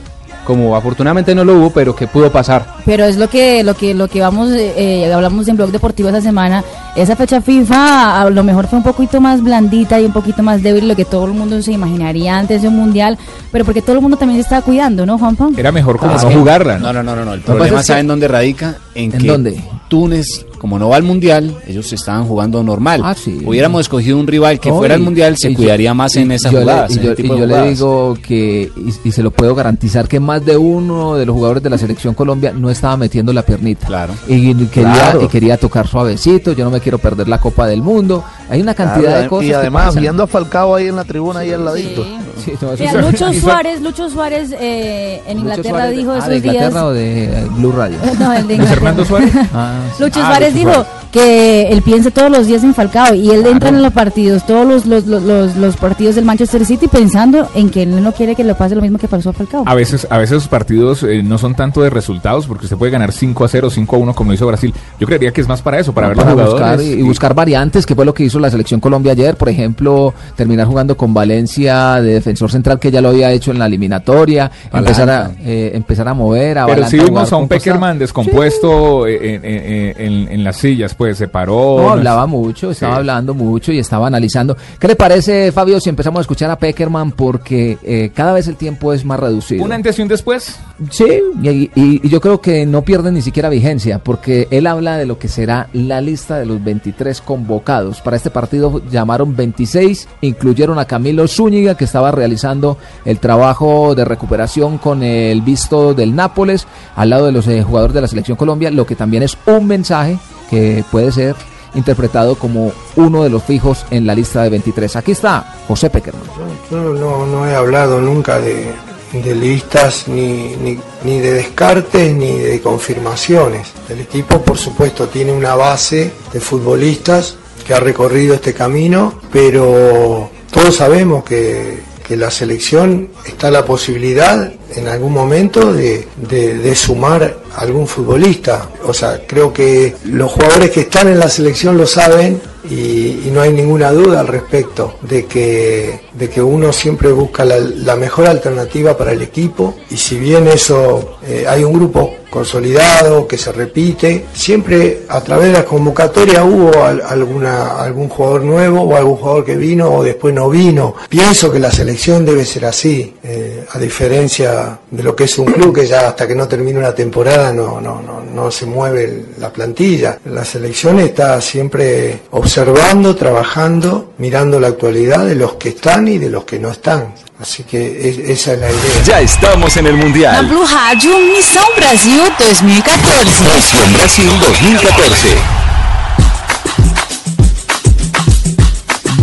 como 0.46 0.76
afortunadamente 0.76 1.36
no 1.36 1.44
lo 1.44 1.56
hubo, 1.58 1.70
pero 1.72 1.94
que 1.96 2.08
pudo 2.08 2.32
pasar. 2.32 2.66
Pero 2.86 3.04
es 3.06 3.18
lo 3.18 3.28
que 3.30 3.64
lo 3.64 3.74
que 3.74 3.94
lo 3.94 4.08
que 4.08 4.22
vamos 4.22 4.50
eh, 4.54 5.12
hablamos 5.14 5.48
en 5.50 5.58
blog 5.58 5.72
deportivo 5.72 6.08
esta 6.10 6.22
semana. 6.22 6.64
Esa 6.96 7.16
fecha 7.18 7.42
FIFA 7.42 8.22
a 8.22 8.30
lo 8.30 8.44
mejor 8.44 8.68
fue 8.68 8.78
un 8.78 8.84
poquito 8.84 9.20
más 9.20 9.42
blandita 9.42 10.00
y 10.00 10.06
un 10.06 10.14
poquito 10.14 10.42
más 10.44 10.64
débil 10.64 10.88
lo 10.88 10.96
que 10.96 11.04
todo 11.04 11.26
el 11.26 11.34
mundo 11.34 11.62
se 11.62 11.74
imaginaría 11.74 12.38
antes 12.38 12.62
de 12.62 12.70
un 12.70 12.78
mundial, 12.78 13.18
pero 13.52 13.66
porque 13.66 13.82
todo 13.82 13.96
el 13.98 14.02
mundo 14.02 14.16
también 14.16 14.38
se 14.38 14.44
estaba 14.44 14.62
cuidando, 14.62 15.06
¿no, 15.06 15.18
Juanpa? 15.18 15.50
Era 15.58 15.72
mejor 15.74 15.98
como 15.98 16.14
Ah, 16.14 16.20
no 16.22 16.32
jugarla. 16.32 16.78
No, 16.78 16.94
no, 16.94 17.04
no, 17.04 17.16
no, 17.16 17.26
no. 17.26 17.34
El 17.34 17.42
problema, 17.42 17.80
es 17.80 17.82
que- 17.82 17.88
¿saben 17.88 18.08
dónde 18.08 18.28
radica? 18.30 18.76
En, 18.94 19.12
¿En 19.12 19.20
que 19.20 19.28
dónde? 19.28 19.64
Túnez, 19.90 20.46
como 20.66 20.80
no 20.80 20.90
va 20.90 20.96
al 20.96 21.04
mundial, 21.04 21.56
ellos 21.68 21.94
estaban 21.94 22.26
jugando 22.26 22.64
normal. 22.64 23.00
Ah, 23.04 23.14
sí. 23.14 23.40
Hubiéramos 23.46 23.82
escogido 23.82 24.18
un 24.18 24.26
rival 24.26 24.60
que 24.60 24.70
No, 24.70 24.78
fuera 24.78 24.96
al 24.96 25.02
mundial, 25.02 25.38
se 25.38 25.52
yo- 25.52 25.56
cuidaría 25.58 25.94
más 25.94 26.16
en 26.16 26.32
esas 26.32 26.52
yo 26.52 26.58
le- 26.58 26.64
jugadas. 26.64 26.92
y 26.98 27.00
yo, 27.02 27.12
y 27.16 27.46
le 27.46 27.70
digo 27.70 28.18
que, 28.20 28.72
y, 28.76 29.08
y 29.08 29.12
se 29.12 29.22
lo 29.22 29.30
puedo 29.30 29.54
garantizar, 29.54 30.08
que 30.08 30.20
más 30.20 30.44
de 30.44 30.58
uno 30.58 31.18
de 31.18 31.28
los 31.28 31.36
jugadores 31.36 31.62
de 31.62 31.70
la 31.70 31.78
selección 31.78 32.16
Colombia 32.16 32.52
no 32.52 32.72
estaba 32.72 32.98
metiendo 32.98 33.32
la 33.32 33.44
piernita. 33.44 33.86
Claro. 33.86 34.14
Y 34.28 34.56
quería, 34.66 34.92
Claro. 34.94 35.22
y 35.24 35.28
quería 35.28 35.58
tocar 35.58 35.88
suavecito, 35.88 36.54
yo 36.54 36.66
no 36.66 36.72
me 36.72 36.80
quiero 36.80 36.98
perder 36.98 37.28
la 37.28 37.40
Copa 37.40 37.68
del 37.68 37.84
Mundo. 37.84 38.24
Hay 38.50 38.60
una 38.62 38.74
cantidad 38.74 39.10
Claro, 39.10 39.22
de 39.22 39.28
cosas. 39.28 39.46
y 39.50 39.54
además, 39.54 39.96
viendo 39.96 40.24
a 40.24 40.28
Falcao 40.28 40.74
ahí 40.74 40.88
en 40.88 40.96
la 40.96 41.04
tribuna, 41.04 41.42
ahí 41.42 41.52
al 41.52 41.64
ladito. 41.64 42.04
Sí, 42.44 42.54
no, 42.62 43.02
Lucho 43.02 43.32
Suárez, 43.40 43.82
Lucho 43.82 44.10
Suárez 44.10 44.50
eh, 44.60 45.22
en 45.28 45.38
Lucho 45.38 45.50
Inglaterra 45.50 45.70
Suárez 45.70 45.90
de- 45.92 45.98
dijo 45.98 46.12
ah, 46.12 46.18
esos 46.18 46.30
de 46.30 46.38
Inglaterra 46.38 46.70
días. 46.70 46.84
o 46.84 46.92
de 46.94 47.24
eh, 47.26 47.48
Blue 47.52 47.72
Radio. 47.72 47.98
No, 48.20 48.34
el 48.34 48.42
de 48.44 48.48
¿De 48.48 48.54
Inglaterra. 48.56 48.76
Fernando 48.76 49.06
Suárez? 49.06 49.32
Ah, 49.54 49.80
sí. 49.98 50.04
Lucho 50.04 50.20
Ah, 50.22 50.28
Suárez 50.28 50.54
Suárez. 50.64 51.05
Que 51.16 51.70
él 51.70 51.82
piensa 51.82 52.12
todos 52.12 52.30
los 52.30 52.46
días 52.46 52.62
en 52.66 52.74
Falcao 52.74 53.16
y 53.16 53.30
él 53.32 53.46
entra 53.48 53.70
en 53.70 53.82
los 53.82 53.94
partidos, 53.94 54.46
todos 54.46 54.68
los, 54.68 54.86
los, 54.86 55.06
los, 55.08 55.24
los- 55.24 55.56
los 55.56 55.78
partidos 55.78 56.16
del 56.16 56.26
Manchester 56.26 56.66
City 56.66 56.90
pensando 56.90 57.48
en 57.56 57.70
que 57.70 57.84
él 57.84 58.04
no 58.04 58.12
quiere 58.12 58.36
que 58.36 58.44
le 58.44 58.54
pase 58.54 58.76
lo 58.76 58.82
mismo 58.82 58.98
que 58.98 59.08
pasó 59.08 59.30
a 59.30 59.34
Falcao. 59.34 59.64
A 59.66 59.74
veces, 59.76 60.06
a 60.10 60.18
veces 60.18 60.34
los 60.34 60.48
partidos 60.50 61.04
eh, 61.04 61.24
no 61.24 61.38
son 61.38 61.56
tanto 61.56 61.82
de 61.82 61.90
resultados, 61.90 62.48
porque 62.48 62.66
usted 62.66 62.76
puede 62.76 62.92
ganar 62.92 63.14
5 63.14 63.46
a 63.46 63.48
0, 63.48 63.70
5 63.70 63.96
a 63.96 64.00
1 64.00 64.14
como 64.14 64.32
lo 64.32 64.36
hizo 64.36 64.46
Brasil. 64.46 64.74
Yo 65.00 65.08
creería 65.08 65.32
que 65.32 65.40
es 65.40 65.48
más 65.48 65.62
para 65.62 65.80
eso, 65.80 65.94
para 65.94 66.10
ver 66.10 66.18
los 66.18 66.26
para 66.26 66.34
jugadores. 66.36 66.62
buscar 66.78 66.82
y, 66.98 67.00
y 67.00 67.02
buscar 67.02 67.34
variantes, 67.34 67.86
que 67.86 67.96
fue 67.96 68.04
lo 68.06 68.14
que 68.14 68.24
hizo 68.26 68.38
la 68.40 68.52
selección 68.52 68.82
Colombia 68.82 69.14
ayer, 69.14 69.38
por 69.38 69.48
ejemplo, 69.48 70.14
terminar 70.36 70.68
jugando 70.68 70.98
con 70.98 71.14
Valencia 71.14 72.02
de 72.02 72.16
defensor 72.16 72.52
central 72.52 72.78
que 72.78 72.92
ya 72.92 73.00
lo 73.00 73.08
había 73.10 73.32
hecho 73.32 73.52
en 73.52 73.60
la 73.60 73.68
eliminatoria, 73.68 74.52
Balanta. 74.70 74.78
empezar 74.92 75.10
a 75.10 75.32
eh, 75.46 75.72
empezar 75.76 76.08
a 76.10 76.14
mover 76.14 76.58
a 76.58 76.66
Pero 76.66 76.86
sí 76.88 76.98
jugar 76.98 77.10
vimos 77.14 77.32
a 77.32 77.38
un. 77.38 77.48
Peckerman 77.48 78.00
descompuesto 78.00 79.08
eh, 79.08 79.36
en, 79.36 79.46
en- 79.46 80.02
en- 80.26 80.32
en 80.32 80.44
las 80.44 80.58
sillas, 80.58 80.94
pues 80.96 81.05
se 81.14 81.28
paró. 81.28 81.78
No, 81.82 81.90
hablaba 81.92 82.26
mucho, 82.26 82.72
estaba 82.72 82.94
Sí. 82.96 83.00
hablando 83.00 83.34
mucho 83.34 83.72
y 83.72 83.80
estaba 83.80 84.08
analizando. 84.08 84.56
¿Qué 84.80 84.88
le 84.88 84.96
parece, 84.96 85.52
Fabio, 85.52 85.80
si 85.80 85.90
empezamos 85.90 86.20
a 86.20 86.22
escuchar 86.22 86.50
a 86.50 86.58
Peckerman? 86.58 87.12
Porque 87.12 87.78
eh, 87.84 88.12
cada 88.16 88.34
vez 88.34 88.48
el 88.48 88.56
tiempo 88.56 88.94
es 88.94 89.06
más 89.06 89.20
reducido. 89.20 89.64
Un 89.64 89.72
antes 89.74 90.00
y 90.00 90.02
un 90.02 90.08
después. 90.08 90.58
Sí, 90.90 91.06
y, 91.44 91.50
y- 91.50 91.72
y 91.76 92.10
yo 92.10 92.20
creo 92.22 92.42
que 92.42 92.66
no 92.66 92.82
pierde 92.84 93.12
ni 93.12 93.22
siquiera 93.22 93.50
vigencia, 93.50 94.00
porque 94.00 94.48
él 94.52 94.68
habla 94.68 94.98
de 94.98 95.06
lo 95.06 95.20
que 95.20 95.28
será 95.28 95.68
la 95.74 96.02
lista 96.02 96.38
de 96.40 96.46
los 96.46 96.64
23 96.64 97.22
convocados. 97.22 98.02
Para 98.02 98.18
este 98.18 98.30
partido 98.30 98.82
llamaron 98.90 99.36
26, 99.36 100.08
incluyeron 100.22 100.80
a 100.80 100.86
Camilo 100.86 101.28
Zúñiga, 101.28 101.76
que 101.76 101.84
estaba 101.86 102.12
realizando 102.12 102.78
el 103.06 103.20
trabajo 103.20 103.94
de 103.96 104.06
recuperación 104.06 104.78
con 104.78 105.04
el 105.04 105.42
visto 105.42 105.94
del 105.94 106.16
Nápoles, 106.16 106.68
al 106.96 107.10
lado 107.10 107.26
de 107.26 107.32
los 107.32 107.48
eh, 107.48 107.64
jugadores 107.64 107.94
de 107.94 108.02
la 108.02 108.08
Selección 108.08 108.38
Colombia, 108.38 108.72
lo 108.72 108.86
que 108.86 108.96
también 108.96 109.24
es 109.24 109.38
un 109.46 109.68
mensaje 109.68 110.18
que 110.50 110.84
puede 110.92 111.12
ser 111.12 111.36
interpretado 111.76 112.36
como 112.36 112.72
uno 112.96 113.24
de 113.24 113.30
los 113.30 113.44
fijos 113.44 113.86
en 113.92 114.08
la 114.08 114.16
lista 114.16 114.44
de 114.44 114.50
23. 114.50 114.96
Aquí 114.96 115.12
está 115.12 115.56
José 115.68 115.90
Peckerman. 115.90 116.24
Yo 116.72 116.78
no, 116.78 117.26
no 117.26 117.48
he 117.48 117.56
hablado 117.56 118.00
nunca 118.02 118.40
de, 118.40 118.74
de 119.12 119.36
listas, 119.36 120.08
ni, 120.08 120.56
ni, 120.56 120.80
ni 121.04 121.20
de 121.20 121.34
descartes, 121.34 122.14
ni 122.14 122.38
de 122.38 122.62
confirmaciones. 122.62 123.68
El 123.90 124.02
equipo, 124.02 124.42
por 124.42 124.58
supuesto, 124.58 125.08
tiene 125.08 125.32
una 125.32 125.56
base 125.56 126.12
de 126.32 126.40
futbolistas 126.40 127.36
que 127.66 127.74
ha 127.74 127.80
recorrido 127.80 128.36
este 128.36 128.54
camino, 128.54 129.20
pero 129.32 130.30
todos 130.52 130.76
sabemos 130.76 131.24
que, 131.24 131.80
que 132.08 132.16
la 132.16 132.30
selección 132.30 133.10
está 133.26 133.50
la 133.50 133.66
posibilidad 133.66 134.52
en 134.76 134.88
algún 134.88 135.14
momento 135.14 135.74
de, 135.74 136.08
de- 136.30 136.56
de 136.60 136.76
sumar 136.76 137.38
algún 137.58 137.88
futbolista. 137.88 138.70
O 138.86 138.94
sea, 138.94 139.22
creo 139.28 139.52
que 139.54 139.96
los 140.06 140.32
jugadores 140.32 140.72
que 140.72 140.82
están 140.82 141.08
en 141.08 141.20
la 141.20 141.30
selección 141.30 141.78
lo 141.78 141.88
saben 141.88 142.40
y, 142.70 143.30
no 143.32 143.42
hay 143.42 143.52
ninguna 143.52 143.92
duda 143.92 144.22
al 144.22 144.28
respecto 144.28 144.96
de 145.02 145.26
que, 145.26 146.00
de 146.14 146.30
que 146.30 146.42
uno 146.42 146.72
siempre 146.72 147.12
busca 147.12 147.44
la, 147.44 147.96
mejor 147.96 148.28
alternativa 148.28 148.98
para 148.98 149.12
el 149.12 149.22
equipo 149.22 149.76
y 149.90 149.98
si 149.98 150.18
bien 150.18 150.48
eso 150.48 151.18
eh, 151.26 151.46
hay 151.48 151.64
un 151.64 151.74
grupo 151.74 152.14
consolidado 152.30 153.28
que 153.28 153.38
se 153.38 153.52
repite, 153.52 154.26
siempre 154.34 155.04
a 155.10 155.22
través 155.22 155.48
de 155.48 155.54
la 155.54 155.66
convocatoria 155.66 156.44
hubo 156.44 156.84
al- 156.84 157.02
alguna, 157.02 157.78
algún 157.82 158.10
jugador 158.10 158.44
nuevo 158.44 158.82
o 158.82 158.96
algún 158.96 159.16
jugador 159.18 159.46
que 159.46 159.56
vino 159.56 159.90
o 159.90 160.04
después 160.04 160.34
no 160.34 160.50
vino. 160.50 160.96
Pienso 161.10 161.52
que 161.52 161.60
la 161.60 161.72
selección 161.72 162.26
debe 162.26 162.46
ser 162.46 162.66
así, 162.66 163.14
eh, 163.24 163.66
a 163.72 163.80
diferencia 163.80 164.80
de 164.92 165.04
lo 165.04 165.16
que 165.16 165.26
es 165.26 165.38
un 165.38 165.46
club 165.46 165.74
que 165.76 165.88
ya 165.88 166.10
hasta 166.10 166.28
que 166.28 166.36
no 166.36 166.48
termine 166.48 166.80
una 166.80 166.94
temporada 166.94 167.52
no, 167.54 167.80
no, 167.82 168.02
no, 168.02 168.22
no 168.36 168.52
se 168.52 168.66
mueve 168.66 169.26
la 169.40 169.52
plantilla. 169.52 170.20
La 170.26 170.44
selección 170.46 171.00
está 171.00 171.40
siempre 171.42 172.22
observando, 172.32 173.16
trabajando, 173.16 174.14
mirando 174.18 174.60
la 174.60 174.68
actualidad 174.68 175.26
de 175.26 175.36
los 175.36 175.54
que 175.54 175.70
están 175.70 176.08
y 176.08 176.18
de 176.18 176.30
los 176.30 176.44
que 176.44 176.60
no 176.60 176.70
están. 176.70 177.14
Así 177.40 177.64
que 177.64 178.10
es- 178.10 178.18
esa 178.18 178.54
es 178.54 178.60
la 178.60 178.70
idea. 178.70 179.04
Ya 179.06 179.22
estamos 179.22 179.76
en 179.78 179.88
el 179.88 179.96
Mundial. 179.98 180.46
Blue 180.48 180.66
Rádio 180.66 181.12
Missão 181.20 181.66
Brasil 181.78 182.22
2014. 182.40 183.44
Misión 183.56 183.94
Brasil 183.94 184.30
2014. 184.48 185.38